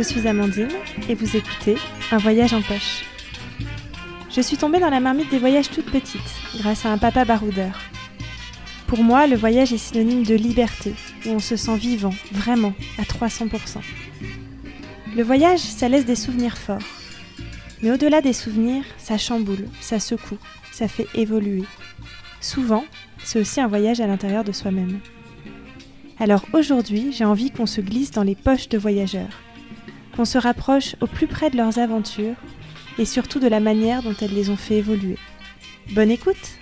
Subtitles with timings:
[0.00, 0.70] Je suis Amandine
[1.10, 1.76] et vous écoutez
[2.10, 3.04] Un voyage en poche.
[4.30, 6.22] Je suis tombée dans la marmite des voyages toute petite
[6.56, 7.78] grâce à un papa baroudeur.
[8.86, 10.94] Pour moi, le voyage est synonyme de liberté,
[11.26, 13.50] où on se sent vivant, vraiment, à 300%.
[15.14, 16.78] Le voyage, ça laisse des souvenirs forts.
[17.82, 20.38] Mais au-delà des souvenirs, ça chamboule, ça secoue,
[20.72, 21.64] ça fait évoluer.
[22.40, 22.86] Souvent,
[23.22, 24.98] c'est aussi un voyage à l'intérieur de soi-même.
[26.18, 29.28] Alors aujourd'hui, j'ai envie qu'on se glisse dans les poches de voyageurs,
[30.14, 32.36] qu'on se rapproche au plus près de leurs aventures
[32.98, 35.16] et surtout de la manière dont elles les ont fait évoluer.
[35.92, 36.58] Bonne écoute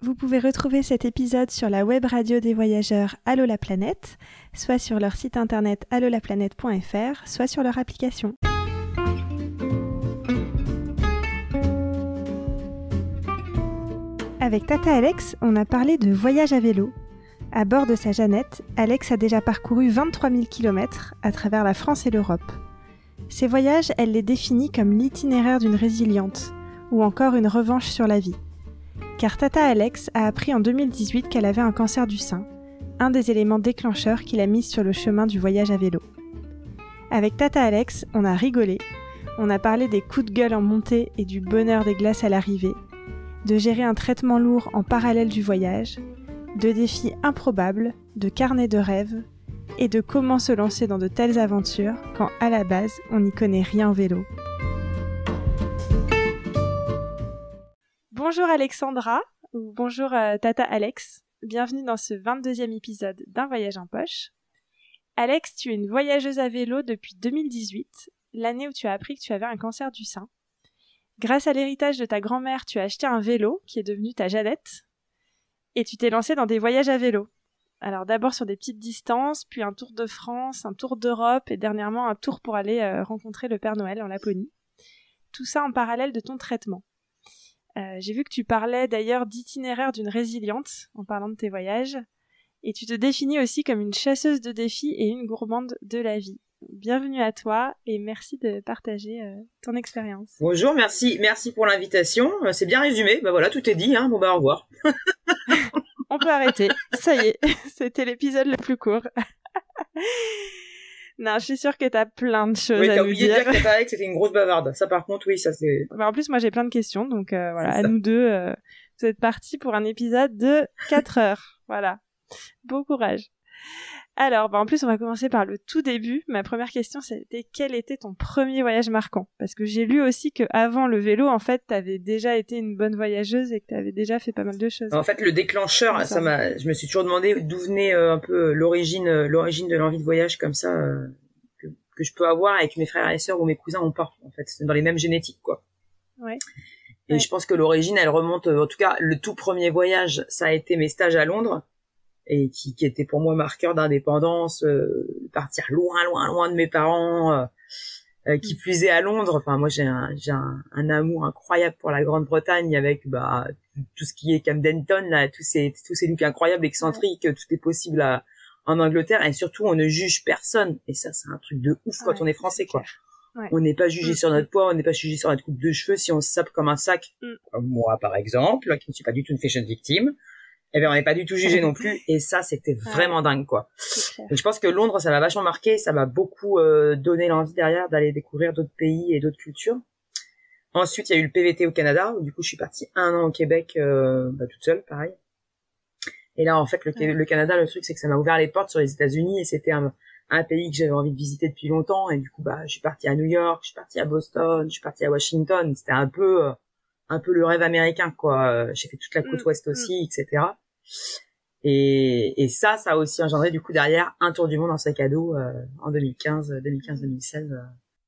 [0.00, 4.16] Vous pouvez retrouver cet épisode sur la web radio des voyageurs Allo la planète,
[4.54, 8.34] soit sur leur site internet allolaplanète.fr, soit sur leur application.
[14.40, 16.92] Avec Tata Alex, on a parlé de voyage à vélo.
[17.50, 21.72] À bord de sa Jeannette, Alex a déjà parcouru 23 000 km à travers la
[21.72, 22.52] France et l'Europe.
[23.30, 26.52] Ces voyages, elle les définit comme l'itinéraire d'une résiliente,
[26.90, 28.36] ou encore une revanche sur la vie.
[29.16, 32.44] Car Tata Alex a appris en 2018 qu'elle avait un cancer du sein,
[33.00, 36.00] un des éléments déclencheurs qui l'a mise sur le chemin du voyage à vélo.
[37.10, 38.76] Avec Tata Alex, on a rigolé,
[39.38, 42.28] on a parlé des coups de gueule en montée et du bonheur des glaces à
[42.28, 42.74] l'arrivée,
[43.46, 45.98] de gérer un traitement lourd en parallèle du voyage,
[46.58, 49.22] de défis improbables, de carnets de rêves,
[49.78, 53.30] et de comment se lancer dans de telles aventures quand à la base on n'y
[53.30, 54.24] connaît rien en vélo.
[58.10, 59.20] Bonjour Alexandra,
[59.52, 64.30] ou bonjour euh, Tata Alex, bienvenue dans ce 22e épisode d'un voyage en poche.
[65.14, 69.20] Alex, tu es une voyageuse à vélo depuis 2018, l'année où tu as appris que
[69.20, 70.28] tu avais un cancer du sein.
[71.20, 74.26] Grâce à l'héritage de ta grand-mère, tu as acheté un vélo qui est devenu ta
[74.26, 74.87] Jeannette,
[75.74, 77.28] et tu t'es lancé dans des voyages à vélo.
[77.80, 81.56] Alors d'abord sur des petites distances, puis un tour de France, un tour d'Europe et
[81.56, 84.50] dernièrement un tour pour aller euh, rencontrer le Père Noël en Laponie.
[85.32, 86.82] Tout ça en parallèle de ton traitement.
[87.76, 91.98] Euh, J'ai vu que tu parlais d'ailleurs d'itinéraire d'une résiliente en parlant de tes voyages,
[92.64, 96.18] et tu te définis aussi comme une chasseuse de défis et une gourmande de la
[96.18, 96.40] vie.
[96.70, 100.34] Bienvenue à toi et merci de partager euh, ton expérience.
[100.40, 102.32] Bonjour, merci, merci pour l'invitation.
[102.50, 103.20] C'est bien résumé.
[103.22, 103.94] Bah voilà, tout est dit.
[103.94, 104.08] Hein.
[104.08, 104.68] Bon bah au revoir.
[106.10, 106.68] On peut arrêter.
[106.94, 107.38] Ça y est,
[107.74, 109.02] c'était l'épisode le plus court.
[111.18, 113.34] non, je suis sûre que t'as plein de choses Oui, à t'as nous oublié de
[113.34, 113.50] dire.
[113.50, 114.72] dire que c'était une grosse bavarde.
[114.74, 115.86] Ça par contre, oui, ça c'est.
[115.90, 117.88] Bah, en plus, moi j'ai plein de questions, donc euh, voilà, à ça.
[117.88, 118.54] nous deux, euh,
[119.00, 121.60] vous êtes partis pour un épisode de 4 heures.
[121.66, 121.98] Voilà.
[122.64, 123.26] Bon courage.
[124.20, 126.24] Alors, bah, en plus, on va commencer par le tout début.
[126.26, 129.28] Ma première question, c'était quel était ton premier voyage marquant?
[129.38, 132.76] Parce que j'ai lu aussi que avant le vélo, en fait, t'avais déjà été une
[132.76, 134.92] bonne voyageuse et que t'avais déjà fait pas mal de choses.
[134.92, 136.04] En fait, le déclencheur, Ça.
[136.16, 136.56] ça m'a.
[136.58, 139.76] Je me suis toujours demandé d'où venait euh, un peu euh, l'origine, euh, l'origine de
[139.76, 141.06] l'envie de voyage comme ça euh,
[141.60, 144.10] que, que je peux avoir avec mes frères et sœurs ou mes cousins ont pas.
[144.24, 145.62] En fait, c'est dans les mêmes génétiques, quoi.
[146.18, 146.38] Ouais.
[147.08, 147.18] Et Ouais.
[147.20, 148.48] je pense que l'origine, elle remonte.
[148.48, 151.62] En tout cas, le tout premier voyage, ça a été mes stages à Londres
[152.28, 156.68] et qui, qui était pour moi marqueur d'indépendance, euh, partir loin, loin, loin de mes
[156.68, 157.32] parents.
[157.32, 157.46] euh,
[158.26, 159.36] euh, qui plus est à Londres.
[159.36, 163.46] Enfin, moi, j'ai un, j'ai un, un amour incroyable pour la Grande-Bretagne avec bah
[163.96, 167.54] tout ce qui est Camden Town, là, tous ces tous ces looks incroyables, excentriques, tout
[167.54, 168.24] est possible à,
[168.66, 169.24] en Angleterre.
[169.24, 170.78] Et surtout, on ne juge personne.
[170.88, 172.82] Et ça, c'est un truc de ouf quand Ouais, on est français, quoi.
[173.34, 173.48] Ouais.
[173.52, 175.60] On n'est pas jugé Mm, sur notre poids, on n'est pas jugé sur notre coupe
[175.60, 177.14] de cheveux si on se sape comme un sac.
[177.22, 177.32] Mm.
[177.52, 180.12] Comme moi, par exemple, qui ne suis pas du tout une fashion victime.
[180.74, 182.00] Eh bien, on n'est pas du tout jugé non plus.
[182.08, 183.68] Et ça, c'était vraiment dingue, quoi.
[184.18, 187.54] Donc, je pense que Londres, ça m'a vachement marqué, ça m'a beaucoup euh, donné l'envie
[187.54, 189.78] derrière d'aller découvrir d'autres pays et d'autres cultures.
[190.74, 192.88] Ensuite, il y a eu le PVT au Canada, où du coup, je suis partie
[192.94, 195.12] un an au Québec, euh, bah, toute seule, pareil.
[196.36, 197.12] Et là, en fait, le, Ouais.
[197.14, 199.44] le Canada, le truc, c'est que ça m'a ouvert les portes sur les États-Unis, et
[199.44, 199.92] c'était un,
[200.30, 202.10] un pays que j'avais envie de visiter depuis longtemps.
[202.10, 204.64] Et du coup, bah, je suis partie à New York, je suis partie à Boston,
[204.68, 205.74] je suis partie à Washington.
[205.74, 206.52] C'était un peu, euh,
[207.08, 208.72] un peu le rêve américain, quoi.
[208.74, 209.70] J'ai fait toute la côte Mm, ouest mm.
[209.70, 210.42] aussi, etc.
[211.64, 214.78] Et, et ça, ça a aussi engendré du coup derrière un tour du monde en
[214.78, 215.52] sac à dos euh,
[215.82, 217.52] en 2015, 2015-2016.
[217.52, 217.56] euh.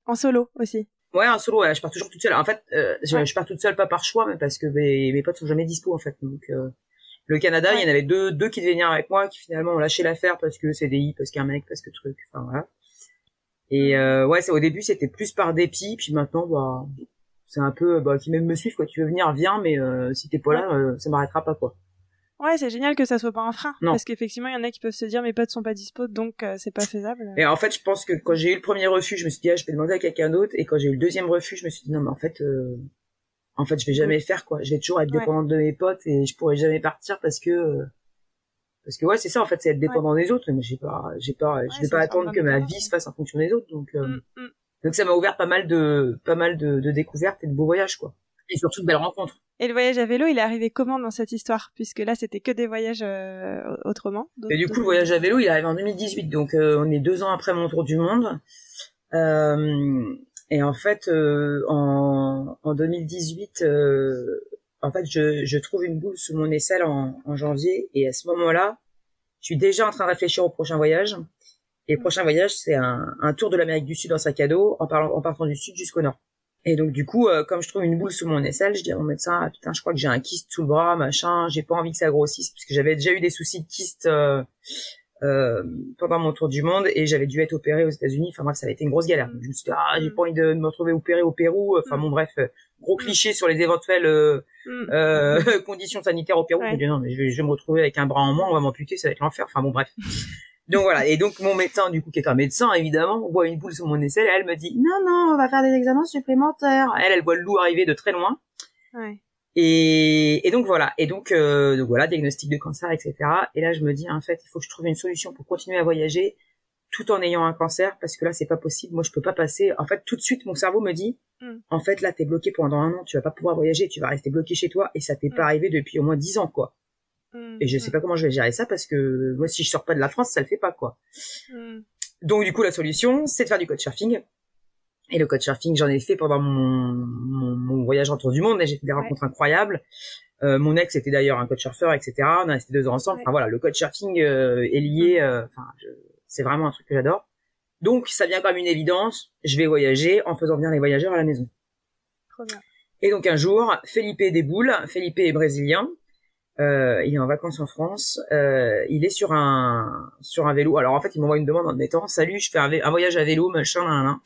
[0.06, 0.88] En solo aussi.
[1.12, 2.32] Ouais, en solo, ouais, je pars toujours toute seule.
[2.35, 3.27] En fait, euh, je, Ouais.
[3.27, 5.65] je pars toute seule pas par choix, mais parce que mes, mes potes sont jamais
[5.65, 6.17] dispo en fait.
[6.23, 6.71] Donc euh,
[7.27, 7.79] le Canada, Ouais.
[7.81, 10.05] il y en avait deux, deux qui devaient venir avec moi, qui finalement ont lâché
[10.05, 12.17] l'affaire parce que CDI, parce qu'un mec, parce que truc.
[12.32, 12.69] Enfin voilà.
[13.73, 16.87] Et euh, ouais, c'est au début c'était plus par dépit, puis maintenant bah
[17.49, 18.87] c'est un peu bah qui même me suivent quoi.
[18.87, 21.75] Tu veux venir, viens, mais euh, si t'es pas là, euh, ça m'arrêtera pas quoi.
[22.40, 23.75] Ouais, c'est génial que ça soit pas un frein.
[23.82, 23.92] Non.
[23.92, 26.08] Parce qu'effectivement, il y en a qui peuvent se dire mes potes sont pas dispo,
[26.08, 27.22] donc euh, c'est pas faisable.
[27.37, 29.40] Et en fait, je pense que quand j'ai eu le premier refus, je me suis
[29.40, 30.54] dit, ah, je vais demander à quelqu'un d'autre.
[30.56, 32.40] Et quand j'ai eu le deuxième refus, je me suis dit, non, mais en fait,
[32.40, 32.76] euh,
[33.56, 34.62] en fait, je vais jamais faire, quoi.
[34.62, 35.20] Je vais toujours être Ouais.
[35.20, 37.84] dépendante de mes potes et je pourrai jamais partir parce que, euh,
[38.84, 40.50] parce que ouais, c'est ça en fait, c'est être dépendant des autres.
[40.50, 43.12] Mais j'ai pas, j'ai pas, je vais pas attendre que ma vie se fasse en
[43.12, 43.66] fonction des autres.
[43.70, 44.48] Donc, euh, mm, mm.
[44.84, 47.66] donc ça m'a ouvert pas mal de, pas mal de, de découvertes et de beaux
[47.66, 48.14] voyages quoi.
[48.48, 49.38] Et surtout de belles rencontres.
[49.62, 51.70] Et le voyage à vélo, il est arrivé comment dans cette histoire?
[51.74, 54.30] Puisque là, c'était que des voyages euh, autrement.
[54.48, 56.98] Et du coup, le voyage à vélo, il arrive en 2018, donc euh, on est
[56.98, 58.40] deux ans après mon tour du monde.
[59.12, 60.14] Euh,
[60.48, 63.62] et en fait, euh, en, en 2018,
[64.80, 68.14] en fait, je, je, trouve une boule sous mon aisselle en, en, janvier, et à
[68.14, 68.78] ce moment-là,
[69.42, 71.16] je suis déjà en train de réfléchir au prochain voyage.
[71.86, 74.48] Et le prochain voyage, c'est un, un, tour de l'Amérique du Sud en sac à
[74.48, 76.18] dos, en, parlant, en partant du sud jusqu'au nord.
[76.64, 78.92] Et donc du coup, euh, comme je trouve une boule sous mon aisselle, je dis
[78.92, 81.48] à mon médecin, ah, putain, je crois que j'ai un kyste sous le bras, machin,
[81.48, 84.06] j'ai pas envie que ça grossisse, parce que j'avais déjà eu des soucis de kyste
[84.06, 84.42] euh,
[85.22, 85.62] euh,
[85.98, 88.28] pendant mon tour du monde, et j'avais dû être opéré aux États-Unis.
[88.30, 89.28] Enfin bref, ça avait été une grosse galère.
[89.28, 91.78] Donc, je me suis dit, ah, j'ai pas envie de me retrouver opéré au Pérou.
[91.78, 92.30] Enfin bon, bref,
[92.82, 95.62] gros cliché sur les éventuelles mm.
[95.64, 96.62] conditions sanitaires au Pérou.
[96.66, 98.34] Je me dis, non, mais je vais, je vais me retrouver avec un bras en
[98.34, 99.46] moins, on va m'amputer, ça va être l'enfer.
[99.48, 99.90] Enfin bon, bref.
[100.70, 101.06] Donc voilà.
[101.06, 103.87] Et donc mon médecin, du coup, qui est un médecin, évidemment, voit une boule sur
[103.87, 106.88] mon aisselle et elle me dit non, non, on va faire des examens supplémentaires.
[107.05, 108.38] Elle, elle voit le loup arriver de très loin.
[108.94, 109.20] Ouais.
[109.56, 110.93] Et, et donc voilà.
[110.96, 113.14] Et donc, euh, donc voilà, diagnostic de cancer, etc.
[113.55, 115.44] Et là, je me dis en fait, il faut que je trouve une solution pour
[115.44, 116.37] continuer à voyager
[116.93, 118.94] tout en ayant un cancer parce que là, c'est pas possible.
[118.94, 119.72] Moi, je peux pas passer.
[119.78, 121.58] En fait, tout de suite, mon cerveau me dit mm.
[121.70, 124.08] en fait, là, t'es bloqué pendant un an, tu vas pas pouvoir voyager, tu vas
[124.08, 125.46] rester bloqué chez toi et ça t'est pas mm.
[125.46, 126.75] arrivé depuis au moins dix ans, quoi.
[127.35, 127.93] Et je sais mm.
[127.93, 130.09] pas comment je vais gérer ça parce que moi, si je sors pas de la
[130.09, 130.99] France, ça le fait pas, quoi.
[131.53, 131.81] Mm.
[132.23, 134.21] Donc, du coup, la solution, c'est de faire du couchsurfing.
[135.11, 138.67] Et le couchsurfing, j'en ai fait pendant mon, mon, voyage en tour du monde et
[138.67, 139.82] j'ai fait des rencontres incroyables.
[140.43, 142.15] Euh, mon ex était d'ailleurs un coach-surfeur, etc.
[142.44, 143.21] On a resté deux ans ensemble.
[143.21, 145.21] Enfin voilà, le couchsurfing euh, est lié.
[145.21, 145.25] Mm.
[145.25, 145.67] Euh, enfin,
[146.27, 147.27] c'est vraiment un truc que j'adore.
[147.81, 149.32] Donc, ça vient comme une évidence.
[149.43, 151.49] Je vais voyager en faisant venir les voyageurs à la maison.
[152.31, 152.61] Trop bien.
[153.03, 154.75] Et donc un jour, Felipe déboule.
[154.87, 155.88] Felipe est brésilien
[156.60, 160.76] euh, il est en vacances en France, euh, il est sur un sur un vélo.
[160.76, 163.16] Alors en fait, il m'envoie une demande en me mettant "Salut, je fais un, voyage
[163.16, 164.16] à vélo, machin, nan,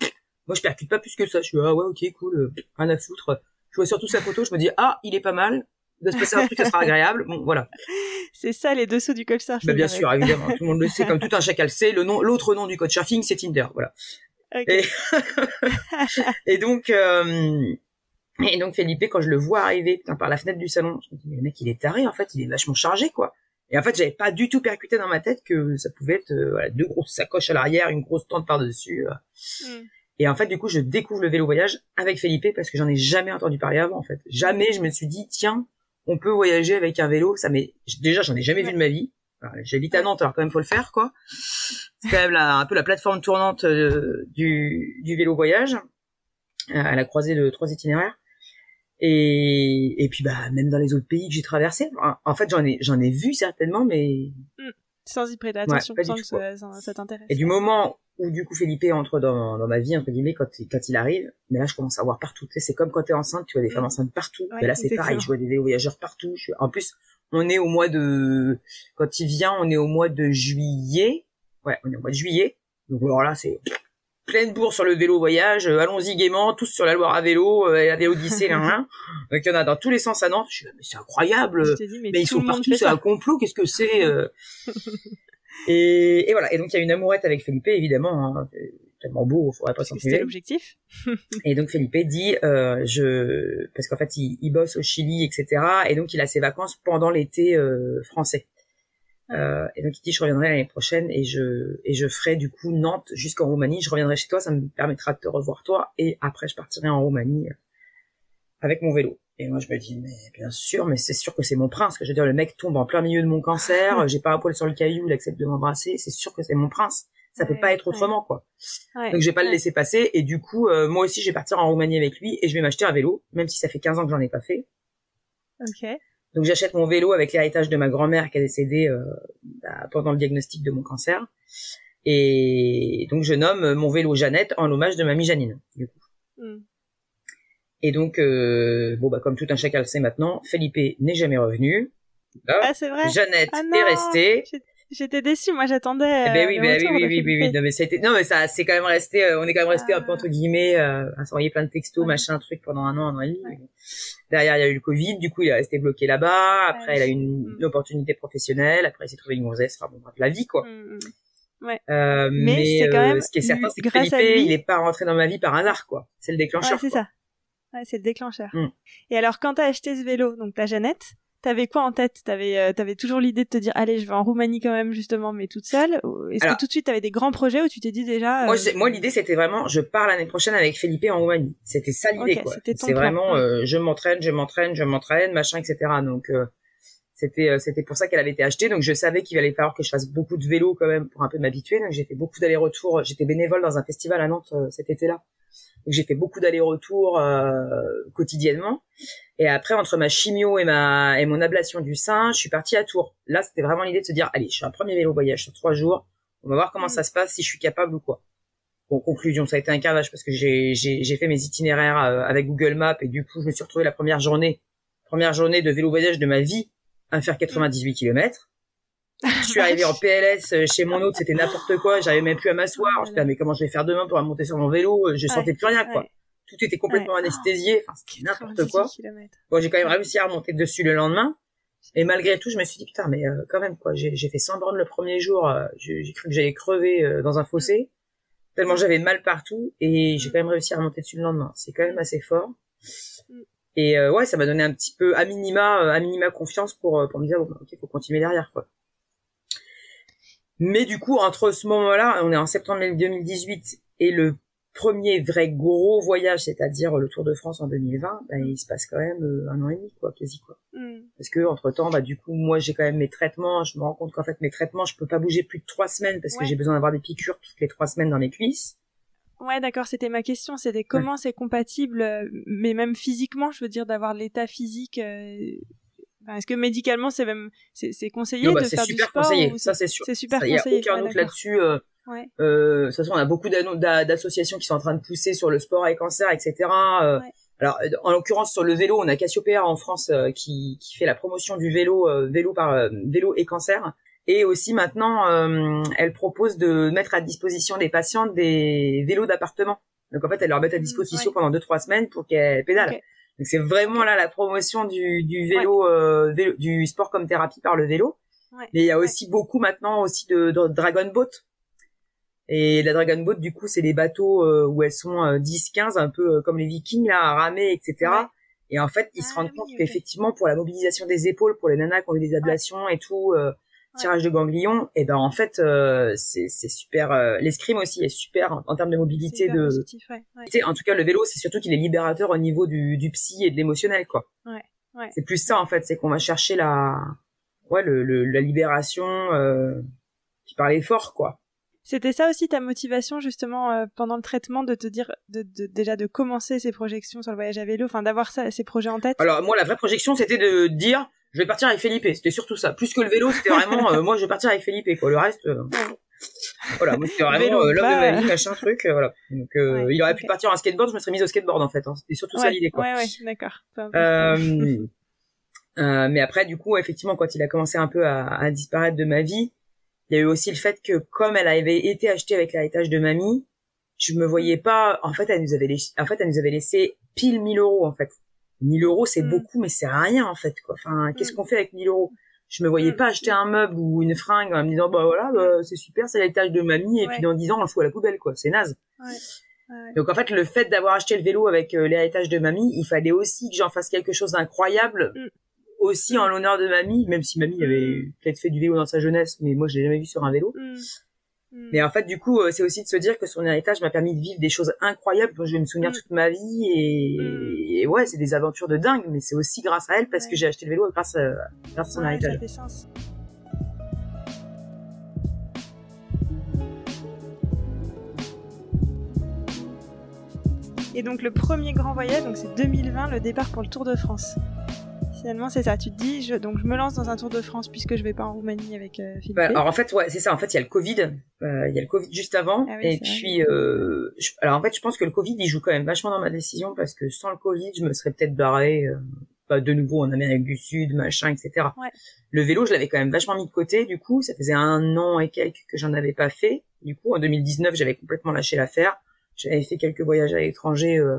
[0.46, 1.40] Moi, je percute pas plus que ça.
[1.40, 3.40] Je suis ah ouais, ok, cool, euh, rien à foutre.
[3.70, 5.64] Je vois surtout sa photo, je me dis ah, il est pas mal.
[6.00, 7.24] De se passer un truc, ça sera agréable.
[7.26, 7.70] Bon, voilà.
[8.34, 9.66] C'est ça les dessous du couchsurfing.
[9.66, 11.92] Bah, bien sûr, évidemment, tout le monde le sait, comme tout un chacal sait.
[11.92, 13.94] Le nom, l'autre nom du couchsurfing, c'est Tinder, voilà.
[14.54, 14.84] Et...
[16.46, 17.74] et, donc, euh,
[18.42, 21.20] et donc Felipe, quand je le vois arriver par la fenêtre du salon, je me
[21.20, 23.34] dis mais le mec il est taré en fait, il est vachement chargé quoi.
[23.70, 26.32] Et en fait j'avais pas du tout percuté dans ma tête que ça pouvait être
[26.32, 29.06] euh, voilà, deux grosses sacoches à l'arrière, une grosse tente par dessus.
[29.06, 29.14] Euh.
[29.68, 29.84] Mm.
[30.18, 32.88] Et en fait du coup je découvre le vélo voyage avec Felipe parce que j'en
[32.88, 34.20] ai jamais entendu parler avant en fait.
[34.26, 35.66] Jamais je me suis dit tiens
[36.06, 37.36] on peut voyager avec un vélo.
[37.36, 39.12] Ça mais déjà j'en ai jamais vu de ma vie.
[39.62, 41.12] J'habite à Nantes alors quand même faut le faire quoi.
[42.00, 45.76] C'est quand même un peu la plateforme tournante euh, du, du vélo voyage
[46.72, 48.16] à la croisée de trois itinéraires.
[49.06, 51.90] Et, et puis bah même dans les autres pays que j'ai traversés,
[52.24, 54.70] en fait j'en ai j'en ai vu certainement, mais hmm.
[55.04, 57.26] sans y prêter attention, sans que ça, ça t'intéresse.
[57.28, 60.48] Et du moment où du coup Felipe entre dans, dans ma vie entre guillemets quand
[60.70, 62.48] quand il arrive, mais là je commence à voir partout.
[62.50, 63.86] c'est comme quand t'es enceinte, tu vois des femmes hmm.
[63.88, 64.48] enceintes partout.
[64.58, 66.32] mais là c'est pareil, je vois des voyageurs partout.
[66.36, 66.52] Je...
[66.58, 66.94] En plus
[67.30, 68.58] on est au mois de
[68.94, 71.26] quand il vient, on est au mois de juillet.
[71.66, 72.56] Ouais, on est au mois de juillet.
[72.88, 73.60] Donc alors là c'est
[74.26, 77.68] pleine bourre sur le vélo voyage, euh, allons-y gaiement, tous sur la Loire à vélo,
[77.68, 78.86] euh, la vélo lycée, là,
[79.30, 80.46] Donc il y en a dans tous les sens à Nantes.
[80.50, 81.64] Je suis, mais c'est incroyable.
[82.02, 83.38] mais, ils sont partout, c'est un complot.
[83.38, 84.28] Qu'est-ce que c'est euh
[85.68, 86.52] et, et, voilà.
[86.52, 88.36] Et donc il y a une amourette avec Felipe, évidemment.
[88.36, 88.48] Hein,
[89.04, 90.78] tellement beau, il faudrait pas s'en C'était l'objectif.
[91.44, 95.62] et donc Felipe dit, euh, je, parce qu'en fait il, il, bosse au Chili, etc.
[95.88, 98.46] Et donc il a ses vacances pendant l'été euh, français.
[99.30, 102.50] Euh, et donc il dit je reviendrai l'année prochaine et je et je ferai du
[102.50, 103.80] coup Nantes jusqu'en Roumanie.
[103.80, 106.88] Je reviendrai chez toi, ça me permettra de te revoir toi et après je partirai
[106.88, 107.54] en Roumanie euh,
[108.60, 109.18] avec mon vélo.
[109.38, 111.96] Et moi je me dis mais bien sûr, mais c'est sûr que c'est mon prince.
[111.96, 114.32] Que je veux dire le mec tombe en plein milieu de mon cancer, j'ai pas
[114.32, 115.96] un poil sur le caillou, il accepte de m'embrasser.
[115.96, 117.06] C'est sûr que c'est mon prince.
[117.32, 118.46] Ça peut pas être autrement quoi.
[118.94, 121.32] donc je vais pas le laisser passer et du coup euh, moi aussi je vais
[121.32, 123.80] partir en Roumanie avec lui et je vais m'acheter un vélo, même si ça fait
[123.80, 124.68] 15 ans que j'en ai pas fait.
[125.60, 125.98] Ok.
[126.34, 129.02] Donc j'achète mon vélo avec l'héritage de ma grand-mère qui a décédé euh,
[129.62, 131.26] bah, pendant le diagnostic de mon cancer.
[132.04, 135.98] Et donc je nomme mon vélo Jeannette en hommage de mamie Janine, du coup.
[136.38, 136.58] Hmm.
[137.86, 141.36] Et donc, euh, bon bah comme tout un chacun le sait maintenant, Felipe n'est jamais
[141.36, 141.92] revenu.
[142.48, 143.10] ah c'est vrai?
[143.10, 144.44] Jeannette ah est restée.
[144.96, 146.26] J'étais déçue, moi j'attendais.
[146.28, 148.12] Eh ben oui, ben oui, oui, oui, oui, oui, non mais ça a été, non
[148.12, 150.28] mais ça, c'est quand même resté, euh, on est quand même resté un peu entre
[150.28, 153.32] guillemets, euh, à s'envoyer plein de textos, machin, truc pendant un an, un an et
[153.32, 153.68] demi.
[154.30, 156.66] Derrière, il y a eu le Covid, du coup, il est resté bloqué là-bas.
[156.68, 157.64] Après, il a eu une, mm.
[157.64, 158.86] opportunité professionnelle.
[158.86, 159.78] Après, il s'est trouvé une gonzesse.
[159.80, 160.64] Enfin bon, bref, la vie, quoi.
[160.66, 161.66] Mm, mm.
[161.66, 161.80] Ouais.
[161.88, 164.64] Euh, mais, mais c'est quand même ce qui est certain, c'est que Felipe, il est
[164.64, 166.08] pas rentré dans ma vie par hasard, quoi.
[166.20, 166.72] C'est le déclencheur.
[166.72, 167.08] Ouais, c'est ça.
[167.72, 168.50] Ouais, c'est le déclencheur.
[169.10, 172.22] Et alors, quand t'as acheté ce vélo, donc ta Jeannette, T'avais quoi en tête?
[172.24, 174.92] T'avais euh, avais toujours l'idée de te dire allez je vais en Roumanie quand même
[174.92, 176.00] justement mais toute seule?
[176.30, 178.56] Est-ce que tout de suite t'avais des grands projets ou tu t'es dit déjà Moi,
[178.74, 181.54] moi l'idée c'était vraiment je pars l'année prochaine avec Felipe en Roumanie.
[181.64, 182.54] C'était ça l'idée quoi.
[182.64, 185.76] C'est vraiment je m'entraîne, je m'entraîne, je m'entraîne, machin etc.
[186.02, 186.30] Donc
[187.14, 188.68] c'était euh, c'était pour ça qu'elle avait été achetée.
[188.68, 191.22] Donc je savais qu'il allait falloir que je fasse beaucoup de vélo quand même pour
[191.22, 191.78] un peu m'habituer.
[191.78, 193.04] Donc j'ai fait beaucoup d'allers-retours.
[193.04, 195.22] J'étais bénévole dans un festival à Nantes euh, cet été-là.
[195.84, 197.80] Donc j'ai fait beaucoup d'allers-retours euh,
[198.14, 198.82] quotidiennement.
[199.38, 202.76] Et après entre ma chimio et ma et mon ablation du sein, je suis partie
[202.76, 203.14] à Tours.
[203.26, 205.52] Là c'était vraiment l'idée de se dire allez, je fais un premier vélo voyage sur
[205.52, 206.06] trois jours.
[206.42, 208.22] On va voir comment ça se passe, si je suis capable ou quoi.
[208.90, 212.46] Bon, conclusion, ça a été un carnage parce que j'ai j'ai fait mes itinéraires avec
[212.46, 214.60] Google Maps et du coup je me suis retrouvée la première journée
[215.14, 216.70] première journée de vélo voyage de ma vie
[217.12, 218.50] à faire 98 km.
[219.24, 222.50] Je suis arrivée en PLS euh, chez mon autre, c'était n'importe quoi, j'arrivais même plus
[222.50, 223.04] à m'asseoir.
[223.06, 225.54] Je me mais comment je vais faire demain pour monter sur mon vélo Je sentais
[225.54, 226.04] plus rien, quoi.
[226.46, 228.86] Tout était complètement anesthésié, enfin, c'était n'importe quoi.
[229.50, 231.36] Bon, j'ai quand même réussi à remonter dessus le lendemain.
[231.94, 234.38] Et malgré tout, je me suis dit, putain, mais euh, quand même, quoi, j'ai fait
[234.38, 237.90] 100 bornes le premier jour, euh, j'ai cru que j'allais crever dans un fossé,
[238.56, 241.52] tellement j'avais mal partout, et j'ai quand même réussi à remonter dessus le lendemain.
[241.54, 242.50] C'est quand même assez fort.
[243.28, 243.42] Mm.
[243.76, 246.74] Et euh, ouais, ça m'a donné un petit peu à minima, euh, à minima confiance
[246.74, 248.66] pour euh, pour me dire bon, ok, faut continuer derrière quoi.
[250.58, 254.36] Mais du coup, entre ce moment-là, on est en septembre 2018 et le
[254.74, 258.86] premier vrai gros voyage, c'est-à-dire le Tour de France en 2020, ben, il se passe
[258.86, 260.58] quand même un an et demi, quoi, quasi quoi.
[260.72, 260.98] Mm.
[261.16, 263.62] Parce que entre temps, bah du coup, moi j'ai quand même mes traitements.
[263.64, 265.88] Je me rends compte qu'en fait mes traitements, je peux pas bouger plus de trois
[265.88, 268.78] semaines parce que j'ai besoin d'avoir des piqûres toutes les trois semaines dans les cuisses.
[269.40, 270.56] Ouais, d'accord, c'était ma question.
[270.56, 274.98] C'était comment c'est compatible, euh, mais même physiquement, je veux dire, d'avoir l'état physique.
[274.98, 275.56] Euh...
[276.28, 279.52] Est-ce que médicalement, c'est même c'est conseillé bah, de faire du sport conseillé.
[279.58, 280.04] Ça, c'est sûr.
[280.06, 280.60] C'est super conseillé.
[280.66, 281.60] Il n'y a aucun doute là-dessus.
[281.60, 282.28] Euh, ouais.
[282.40, 285.50] euh, de toute façon, on a beaucoup d'associations qui sont en train de pousser sur
[285.50, 286.54] le sport et cancer, etc.
[287.02, 287.20] Euh,
[287.60, 291.06] alors, en l'occurrence, sur le vélo, on a Cassiopeia en France euh, qui, qui fait
[291.06, 293.94] la promotion du vélo, vélo par vélo et cancer.
[294.26, 299.78] Et aussi maintenant, euh, elle propose de mettre à disposition des patientes des vélos d'appartement.
[300.12, 302.64] Donc en fait, elle leur met à mmh, disposition pendant deux trois semaines pour qu'elles
[302.64, 303.00] pédalent.
[303.38, 307.76] Donc c'est vraiment là la promotion du, du vélo, euh, du sport comme thérapie par
[307.76, 308.16] le vélo.
[308.72, 311.30] Mais il y a aussi beaucoup maintenant aussi de, de, dragon boat.
[312.48, 316.08] Et la dragon boat, du coup, c'est des bateaux euh, où elles sont 10-15, un
[316.08, 318.12] peu comme les vikings là, à ramer, etc.
[318.70, 321.68] Et en fait, ils se ah rendent compte qu'effectivement, pour la mobilisation des épaules, pour
[321.68, 323.34] les nanas qui ont eu des ablations et tout,
[323.98, 327.12] tirage de ganglions, et ben en fait euh, c'est super.
[327.12, 329.64] Euh, l'escrime aussi est super en, termes de mobilité de.
[329.64, 332.96] Positif, ouais, En tout cas, le vélo, c'est surtout qu'il est libérateur au niveau du,
[332.96, 334.24] du psy et de l'émotionnel, quoi.
[334.46, 334.62] Ouais,
[334.94, 335.08] ouais.
[335.12, 336.96] C'est plus ça en fait, c'est qu'on va chercher la,
[337.70, 339.80] ouais, le, le la libération euh,
[340.44, 341.40] qui parlait fort, quoi.
[341.86, 345.66] C'était ça aussi ta motivation justement euh, pendant le traitement de te dire de, de,
[345.66, 348.88] déjà de commencer ces projections sur le voyage à vélo, enfin d'avoir ça ces projets
[348.88, 349.20] en tête?
[349.20, 352.06] Alors moi la vraie projection c'était de dire je vais partir avec Felipe.
[352.14, 352.72] C'était surtout ça.
[352.72, 355.10] Plus que le vélo, c'était vraiment, euh, moi, je vais partir avec Felipe, quoi.
[355.10, 355.64] Le reste, euh,
[356.78, 359.12] voilà, moi, c'était vraiment euh, l'homme de ma vie, machin truc, voilà.
[359.30, 361.86] Donc, il aurait pu partir en skateboard, je me serais mise au skateboard, en fait.
[361.88, 361.94] Hein.
[361.96, 362.84] C'était surtout ça l'idée, quoi.
[362.84, 363.60] Ouais, ouais, d'accord.
[365.76, 369.04] mais après, du coup, effectivement, quand il a commencé un peu à, à, disparaître de
[369.04, 369.52] ma vie,
[370.10, 372.90] il y a eu aussi le fait que, comme elle avait été achetée avec l'héritage
[372.90, 373.44] de mamie,
[373.98, 376.96] je me voyais pas, en fait, elle nous avait en fait, elle nous avait laissé
[377.16, 378.10] pile 1000 euros, en fait.
[378.64, 379.28] 1000 euros, c'est mm.
[379.28, 380.54] beaucoup, mais c'est rien en fait.
[380.64, 380.74] Quoi.
[380.74, 381.36] Enfin, qu'est-ce mm.
[381.36, 382.12] qu'on fait avec 1000 euros?
[382.48, 382.96] Je me voyais mm.
[382.96, 386.08] pas acheter un meuble ou une fringue en me disant bah voilà, bah, c'est super,
[386.08, 388.18] c'est l'héritage de mamie, et puis dans 10 ans on le fout à la poubelle,
[388.18, 388.34] quoi.
[388.34, 388.76] C'est naze.
[389.96, 392.84] Donc en fait, le fait d'avoir acheté le vélo avec euh, l'héritage de mamie, il
[392.84, 395.12] fallait aussi que j'en fasse quelque chose d'incroyable,
[395.78, 399.00] aussi en l'honneur de mamie, même si mamie avait peut-être fait du vélo dans sa
[399.00, 400.52] jeunesse, mais moi je l'ai jamais vu sur un vélo.
[400.56, 400.76] Mm.
[401.72, 403.90] Mais en fait, du coup, euh, c'est aussi de se dire que son héritage m'a
[403.90, 405.94] permis de vivre des choses incroyables dont je vais me souvenir mm.
[405.94, 407.16] toute ma vie.
[407.18, 407.54] Mm.
[407.70, 410.34] Et, ouais, c'est des aventures de dingue, mais c'est aussi grâce à elle parce que
[410.34, 411.32] j'ai acheté le vélo grâce à,
[411.74, 412.32] grâce à son héritage.
[412.32, 412.88] Ça fait sens.
[420.96, 423.96] Et donc le premier grand voyage, donc c'est 2020, le départ pour le Tour de
[423.96, 424.36] France
[425.24, 425.78] finalement, c'est ça.
[425.78, 428.02] Tu te dis, je, donc je me lance dans un Tour de France puisque je
[428.02, 429.36] vais pas en Roumanie avec euh, Philippe.
[429.36, 430.34] Bah, alors en fait, ouais, c'est ça.
[430.34, 431.00] En fait, il y a le Covid.
[431.42, 432.66] Euh, il y a le Covid juste avant.
[432.68, 435.72] Ah et puis, euh, alors en fait, je pense que le Covid, il joue quand
[435.72, 438.84] même vachement dans ma décision parce que sans le Covid, je me serais peut-être barré
[438.84, 438.96] euh,
[439.48, 441.68] bah, de nouveau en Amérique du Sud, machin, etc.
[441.78, 441.88] Ouais.
[442.30, 443.86] Le vélo, je l'avais quand même vachement mis de côté.
[443.86, 446.64] Du coup, ça faisait un an et quelques que j'en avais pas fait.
[446.82, 448.98] Du coup, en 2019, j'avais complètement lâché l'affaire.
[449.36, 451.16] J'avais fait quelques voyages à l'étranger euh,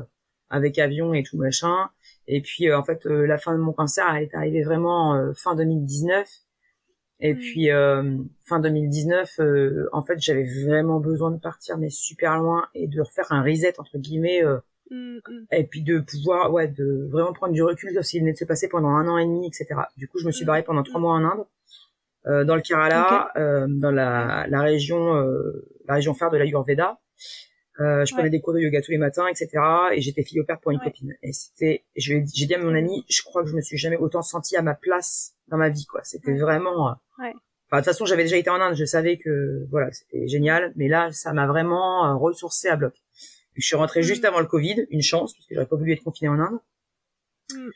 [0.48, 1.90] avec avion et tout machin.
[2.28, 5.14] Et puis euh, en fait, euh, la fin de mon cancer, elle est arrivée vraiment
[5.14, 6.28] euh, fin 2019.
[7.20, 7.38] Et mm.
[7.38, 7.68] puis
[8.42, 9.40] fin 2019,
[9.92, 13.80] en fait, j'avais vraiment besoin de partir, mais super loin, et de refaire un reset
[13.80, 14.42] entre guillemets
[14.90, 15.46] Mm, mm.
[15.52, 18.38] Et puis de pouvoir, ouais, de vraiment prendre du recul sur ce qui venait de
[18.38, 19.80] se passer pendant un an et demi, etc.
[19.96, 20.46] Du coup, je me suis Mm.
[20.46, 21.44] barrée pendant trois mois en Inde,
[22.26, 26.98] euh, dans le Kerala, euh, dans la, la région, euh, la région phare de l'Ayurveda.
[27.80, 28.30] Euh, je prenais Ouais.
[28.30, 29.48] des cours de yoga tous les matins, etc.
[29.92, 30.84] Et j'étais fille au père pour une Ouais.
[30.84, 31.14] copine.
[31.22, 34.22] Et c'était, j'ai dit à mon ami, je crois que je me suis jamais autant
[34.22, 36.00] sentie à ma place dans ma vie, quoi.
[36.04, 36.38] C'était Ouais.
[36.38, 36.90] vraiment.
[36.90, 36.92] euh.
[37.68, 40.72] Enfin, de toute façon, j'avais déjà été en Inde, je savais que voilà, c'était génial.
[40.76, 42.94] Mais là, ça m'a vraiment euh, ressourcée à bloc.
[43.56, 44.26] Je suis rentrée juste Mm.
[44.26, 46.58] avant le Covid, une chance parce que j'aurais pas voulu être confinée en Inde.
[47.54, 47.68] Mm.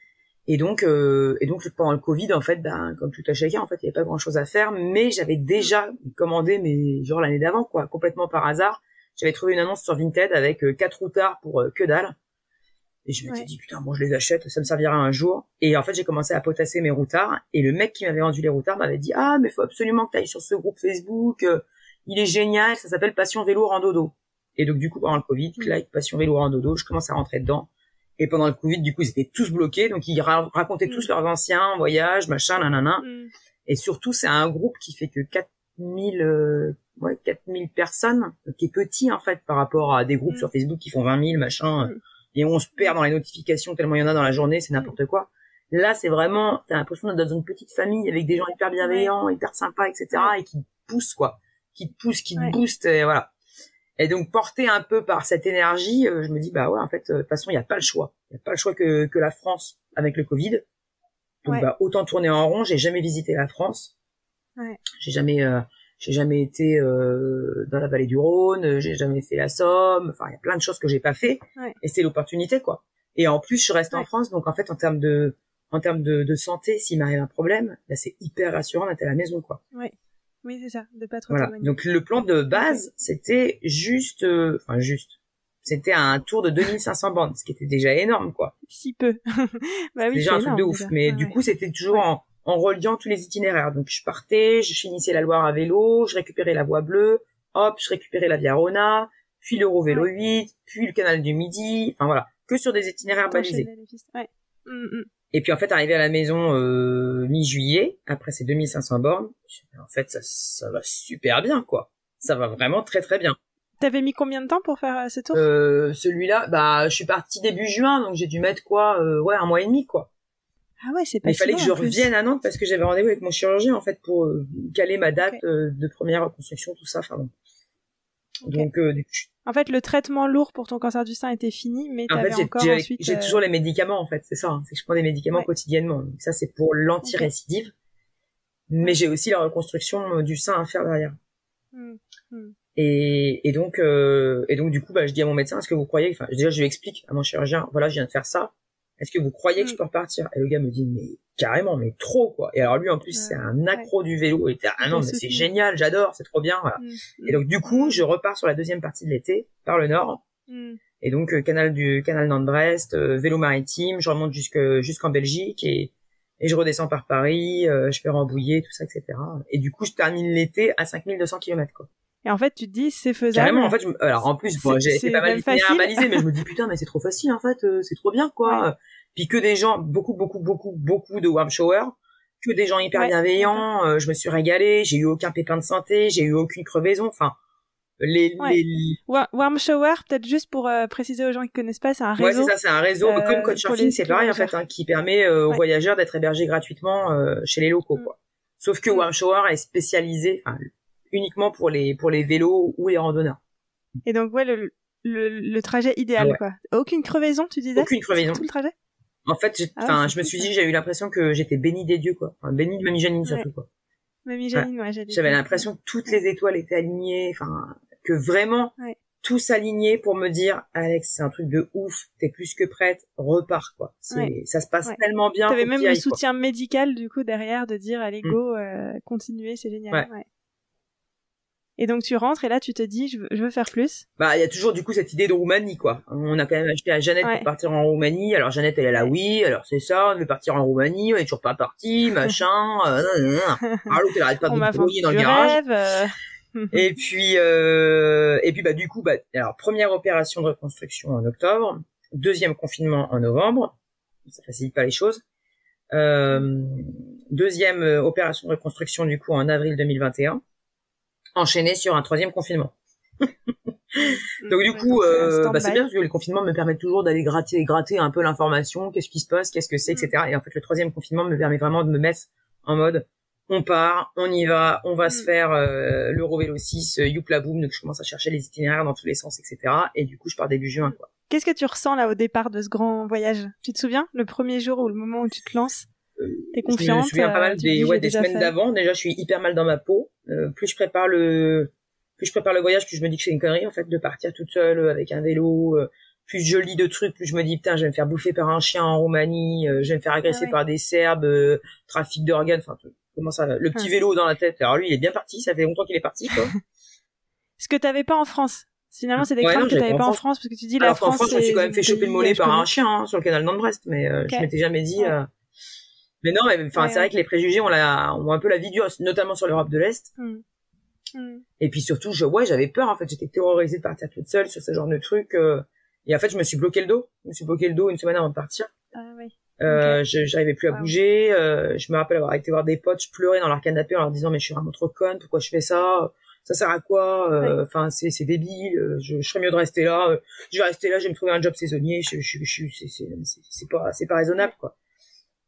[0.46, 3.60] Et donc, euh, et donc pendant le Covid, en fait, ben, comme tout à chacun,
[3.60, 7.04] en fait, il n'y avait pas grand chose à faire, mais j'avais déjà commandé, mais
[7.04, 8.82] genre l'année d'avant, quoi, complètement par hasard.
[9.20, 12.16] J'avais trouvé une annonce sur Vinted avec euh, quatre routards pour euh, que dalle.
[13.06, 13.44] Et je m'étais Ouais.
[13.44, 15.48] dit, putain, bon, je les achète, ça me servira un jour.
[15.60, 17.38] Et en fait, j'ai commencé à potasser mes routards.
[17.52, 20.12] Et le mec qui m'avait vendu les routards m'avait dit, ah, mais faut absolument que
[20.12, 21.42] tu ailles sur ce groupe Facebook.
[21.42, 21.60] euh,
[22.06, 24.12] il est génial, ça s'appelle Passion Vélo Randodo.
[24.56, 25.62] Et donc, du coup, pendant le Covid, Mm.
[25.62, 27.68] clac, Passion Vélo Randodo, je commence à rentrer dedans.
[28.18, 29.88] Et pendant le Covid, du coup, ils étaient tous bloqués.
[29.88, 30.90] Donc, ils ra- racontaient Mm.
[30.94, 33.00] tous leurs anciens voyages, machin, nanana.
[33.04, 33.28] Mm.
[33.66, 38.72] Et surtout, c'est un groupe qui fait que 4000, euh, ouais, 4000 personnes, qui est
[38.72, 40.38] petit, en fait, par rapport à des groupes Mm.
[40.38, 41.86] sur Facebook qui font 20 000, machin.
[41.86, 42.00] Mm.
[42.36, 44.60] Et on se perd dans les notifications tellement il y en a dans la journée,
[44.60, 45.30] c'est n'importe quoi.
[45.72, 49.28] Là, c'est vraiment, t'as l'impression d'être dans une petite famille avec des gens hyper bienveillants,
[49.28, 51.38] hyper sympas, etc., et qui te poussent, quoi.
[51.74, 53.30] Qui te poussent, qui te boostent, et voilà.
[53.98, 56.88] Et donc, porté un peu par cette énergie, euh, je me dis, bah ouais, en
[56.88, 58.14] fait, euh, de toute façon, il n'y a pas le choix.
[58.30, 60.62] Il n'y a pas le choix que, que la France avec le Covid.
[61.44, 62.64] Donc, bah, autant tourner en rond.
[62.64, 63.98] J'ai jamais visité la France.
[64.56, 64.78] Ouais.
[65.00, 65.60] J'ai jamais, euh,
[66.00, 68.80] j'ai jamais été euh, dans la vallée du Rhône.
[68.80, 70.08] J'ai jamais fait la Somme.
[70.10, 71.38] Enfin, il y a plein de choses que j'ai pas fait.
[71.56, 71.72] Ouais.
[71.82, 72.82] Et c'est l'opportunité, quoi.
[73.16, 74.04] Et en plus, je reste en Ouais.
[74.06, 75.36] France, donc en fait, en termes de,
[75.70, 79.06] en termes de, de santé, s'il m'arrive un problème, bah, c'est hyper rassurant d'être à
[79.06, 79.62] la maison, quoi.
[80.42, 81.52] Oui, c'est ça, de pas trop Voilà.
[81.60, 85.20] Donc le plan de base, c'était juste, euh, enfin juste,
[85.62, 88.56] c'était un tour de 2500 bandes, ce qui était déjà énorme, quoi.
[88.68, 89.18] Si peu.
[89.94, 90.78] bah oui, déjà un truc de ouf.
[90.78, 90.88] déjà.
[90.92, 91.30] Mais Ouais, du ouais.
[91.30, 92.00] coup, c'était toujours Ouais.
[92.06, 93.72] en, en reliant tous les itinéraires.
[93.72, 97.20] Donc je partais, je finissais la Loire à vélo, je récupérais la voie bleue,
[97.54, 99.08] hop, je récupérais la Via Rona,
[99.40, 101.94] puis l'Eurovélo 8, puis le canal du Midi.
[101.94, 103.66] Enfin voilà, que sur des itinéraires balisés.
[104.14, 104.28] Ouais.
[104.66, 105.04] Mm, mm.
[105.32, 109.30] Et puis en fait, arrivé à la maison euh, mi-juillet, après ces 2500 bornes,
[109.78, 111.92] en fait, ça, ça va super bien, quoi.
[112.18, 113.36] Ça va vraiment très très bien.
[113.80, 115.34] T'avais mis combien de temps pour faire euh, ce tour?
[115.38, 119.34] Euh, celui-là, bah, je suis partie début juin, donc j'ai dû mettre quoi, euh, ouais,
[119.36, 120.12] un mois et demi, quoi.
[120.82, 123.08] Ah ouais, c'est pas il fallait que je revienne à Nantes parce que j'avais rendez-vous
[123.08, 126.86] avec mon chirurgien en fait pour euh, caler ma date euh, de première reconstruction, tout
[126.86, 127.00] ça.
[127.00, 127.28] Enfin bon.
[128.46, 131.28] Donc, euh, du coup, je- En fait, le traitement lourd pour ton cancer du sein
[131.30, 132.98] était fini, mais en t'avais fait, encore ensuite.
[133.02, 134.48] j'ai euh, toujours les médicaments en fait, c'est ça.
[134.48, 135.44] hein, c'est que je prends des médicaments Ouais.
[135.44, 135.98] quotidiennement.
[136.00, 137.72] Donc ça, c'est pour l'anti-récidive.
[138.70, 141.12] Mais j'ai aussi la reconstruction du sein à faire derrière.
[141.72, 141.94] mm,
[142.30, 142.50] mm.
[142.76, 145.68] Et, et donc, euh, et donc du coup, bah, je dis à mon médecin, est-ce
[145.68, 148.10] que vous croyez, enfin, déjà, je lui explique à mon chirurgien, voilà, je viens de
[148.10, 148.52] faire ça.
[149.00, 149.76] Est-ce que vous croyez que je Mm.
[149.78, 150.28] peux repartir?
[150.36, 152.50] Et le gars me dit, mais carrément, mais trop quoi.
[152.54, 154.48] Et alors lui, en plus, c'est un accro du vélo.
[154.48, 156.58] Et il était, ah non, mais c'est génial, j'adore, c'est trop bien.
[156.60, 156.76] Voilà.
[156.80, 159.88] Mm, Et donc du coup, je repars sur la deuxième partie de l'été par le
[159.88, 160.24] nord.
[160.48, 160.74] mm.
[161.02, 165.64] Et donc euh, canal du canal Nantes-Brest, euh, vélo maritime, je remonte jusque jusqu'en Belgique
[165.64, 165.92] et
[166.42, 169.04] et je redescends par Paris, euh, je fais Rambouillet, tout ça, etc.
[169.50, 171.86] Et du coup, je termine l'été à 5200 km quoi.
[172.24, 173.46] Et en fait, tu te dis, c'est faisable.
[173.46, 175.40] Carrément, en fait, je alors en plus, bon, C'est- j'ai été pas mal
[175.76, 178.10] balisés, mais je me dis putain, mais c'est trop facile en fait, euh, c'est trop
[178.10, 178.76] bien quoi.
[179.16, 181.82] Puis que des gens, beaucoup, beaucoup, beaucoup, beaucoup de warm shower,
[182.46, 183.84] que des gens hyper Ouais, bienveillants.
[183.86, 187.06] euh, je me suis régalée, j'ai eu aucun pépin de santé, j'ai eu aucune crevaison.
[187.08, 187.32] Enfin,
[187.98, 188.54] les, Ouais.
[188.54, 192.04] les, Wa- Warm Shower, peut-être juste pour euh, préciser aux gens qui connaissent pas, c'est
[192.04, 192.44] un Ouais, réseau.
[192.44, 195.24] c'est ça, c'est un réseau euh, comme Couchsurfing, c'est pareil en fait, hein, qui permet
[195.24, 195.56] euh, aux Ouais.
[195.56, 198.04] voyageurs d'être hébergés gratuitement euh, chez les locaux, Mm.
[198.04, 198.18] quoi.
[198.58, 198.96] Sauf que Mm.
[198.96, 200.56] Warm Shower est spécialisé, enfin,
[201.12, 203.40] uniquement pour les pour les vélos ou les randonneurs.
[204.06, 204.72] Et donc, ouais, le,
[205.04, 206.36] le, le trajet idéal, Ouais.
[206.38, 206.52] quoi.
[206.72, 207.80] Aucune crevaison, tu disais?
[207.80, 208.32] Aucune crevaison.
[208.32, 208.72] Tout le trajet?
[209.26, 211.98] En fait, Ah, enfin, je me suis dit, j'ai eu l'impression que j'étais béni des
[211.98, 212.34] dieux, quoi.
[212.40, 213.68] Enfin, béni de Mamie Janine surtout, quoi.
[214.24, 218.96] Mamie Janine, ouais, J'avais l'impression que toutes les étoiles étaient alignées, enfin, que vraiment Ouais.
[219.22, 223.06] tout s'alignait pour me dire, Alex, c'est un truc de ouf, t'es plus que prête,
[223.16, 223.94] repars, quoi.
[224.16, 224.42] Ouais.
[224.46, 224.96] ça se passe Ouais.
[224.98, 225.48] tellement bien.
[225.48, 225.94] T'avais même le quoi.
[225.96, 228.30] soutien médical, du coup, derrière, de dire, allez, Mm.
[228.30, 230.08] go, euh, continuez, c'est génial.
[230.10, 230.24] Ouais.
[231.82, 234.04] Et donc, tu rentres, et là, tu te dis, je veux, je veux faire plus.
[234.18, 236.02] Bah, il y a toujours du coup cette idée de Roumanie, quoi.
[236.08, 237.36] On a quand même acheté à Jeannette Ouais.
[237.36, 238.36] pour partir en Roumanie.
[238.36, 239.42] Alors Jeannette, elle est là, oui.
[239.44, 241.14] Alors c'est ça, on veut partir en Roumanie.
[241.14, 242.46] On est toujours pas parti, machin.
[242.86, 243.38] Euh.
[243.86, 245.50] Alors l'autre, elle arrête pas de brouiller dans le garage.
[245.66, 245.70] rêve.
[246.56, 251.10] euh, Et puis, euh, et puis bah du coup, bah alors première opération de reconstruction
[251.10, 251.80] en octobre,
[252.12, 253.78] deuxième confinement en novembre.
[254.30, 255.22] Ça facilite pas les choses.
[255.94, 256.60] Euh,
[257.30, 260.40] deuxième euh, opération de reconstruction du coup en avril 2021,
[261.34, 262.72] enchaînée sur un troisième confinement.
[264.50, 267.22] Donc du coup, euh, bah, c'est bien parce que les confinements me permettent toujours d'aller
[267.22, 270.24] gratter, gratter un peu l'information, qu'est-ce qui se passe, qu'est-ce que c'est, etc.
[270.28, 272.20] Et en fait, le troisième confinement me permet vraiment de me mettre
[272.64, 273.06] en mode,
[273.48, 277.60] on part, on y va, on va se faire euh, l'Eurovélo 6, euh, youpla boom,
[277.60, 279.74] donc je commence à chercher les itinéraires dans tous les sens, etc.
[279.96, 281.10] Et du coup, je pars début juin, quoi.
[281.28, 283.46] Qu'est-ce que tu ressens là au départ de ce grand voyage?
[283.62, 284.08] Tu te souviens?
[284.12, 285.86] Le premier jour ou le moment où tu te lances?
[286.54, 288.72] T'es confiante Je me souviens pas mal des, ouais, des semaines d'avant.
[288.72, 290.10] Déjà, je suis hyper mal dans ma peau.
[290.54, 291.72] plus je prépare le
[292.20, 293.88] plus je prépare le voyage, plus je me dis que c'est une connerie en fait
[293.88, 295.78] de partir toute seule euh, avec un vélo.
[295.78, 295.90] Euh,
[296.26, 298.32] plus je lis de trucs, plus je me dis putain, je vais me faire bouffer
[298.32, 301.26] par un chien en Roumanie, euh, je vais me faire agresser ah par des Serbes,
[301.88, 302.76] trafic d'organes, enfin
[303.16, 303.90] comment ça, le petit ah.
[303.90, 304.60] vélo dans la tête.
[304.60, 306.44] Alors lui, il est bien parti, ça fait longtemps qu'il est parti quoi.
[307.58, 308.66] Ce que t'avais pas en France.
[308.92, 311.14] Finalement, c'est des ouais, que t'avais pas en France parce que tu dis la France.
[311.14, 313.06] En France, je me suis quand même fait choper le mollet par un chien hein,
[313.06, 315.02] sur le canal Nantes-Brest, mais je m'étais jamais dit.
[316.22, 318.58] Mais non, mais enfin, c'est vrai que les préjugés, on, la, on un peu la
[318.58, 320.12] vie dure, notamment sur l'Europe de l'Est.
[320.18, 320.38] Hmm.
[321.14, 321.38] Mm.
[321.60, 324.48] Et puis surtout, je, ouais, j'avais peur en fait, j'étais terrorisée de partir toute seule
[324.48, 325.34] sur ce genre de truc.
[325.34, 325.60] Euh,
[326.06, 327.08] et en fait, je me suis bloqué le dos.
[327.24, 328.66] Je me suis bloqué le dos une semaine avant de partir.
[328.94, 329.36] Ah oui.
[329.62, 331.32] Euh, j'arrivais plus à bouger.
[331.32, 334.00] Euh, je me rappelle avoir été voir des potes, je pleurais dans leur canapé en
[334.00, 336.12] leur disant mais je suis vraiment trop conne, pourquoi je fais ça?
[336.44, 337.30] Ça sert à quoi?
[337.30, 338.78] Euh, Enfin, c'est c'est débile.
[338.78, 340.18] Euh, je, je serais mieux de rester là.
[340.52, 342.00] Je vais rester là, je vais me trouver un job saisonnier.
[342.02, 343.04] Je, je, je, c'est
[343.50, 344.76] c'est pas c'est pas raisonnable quoi.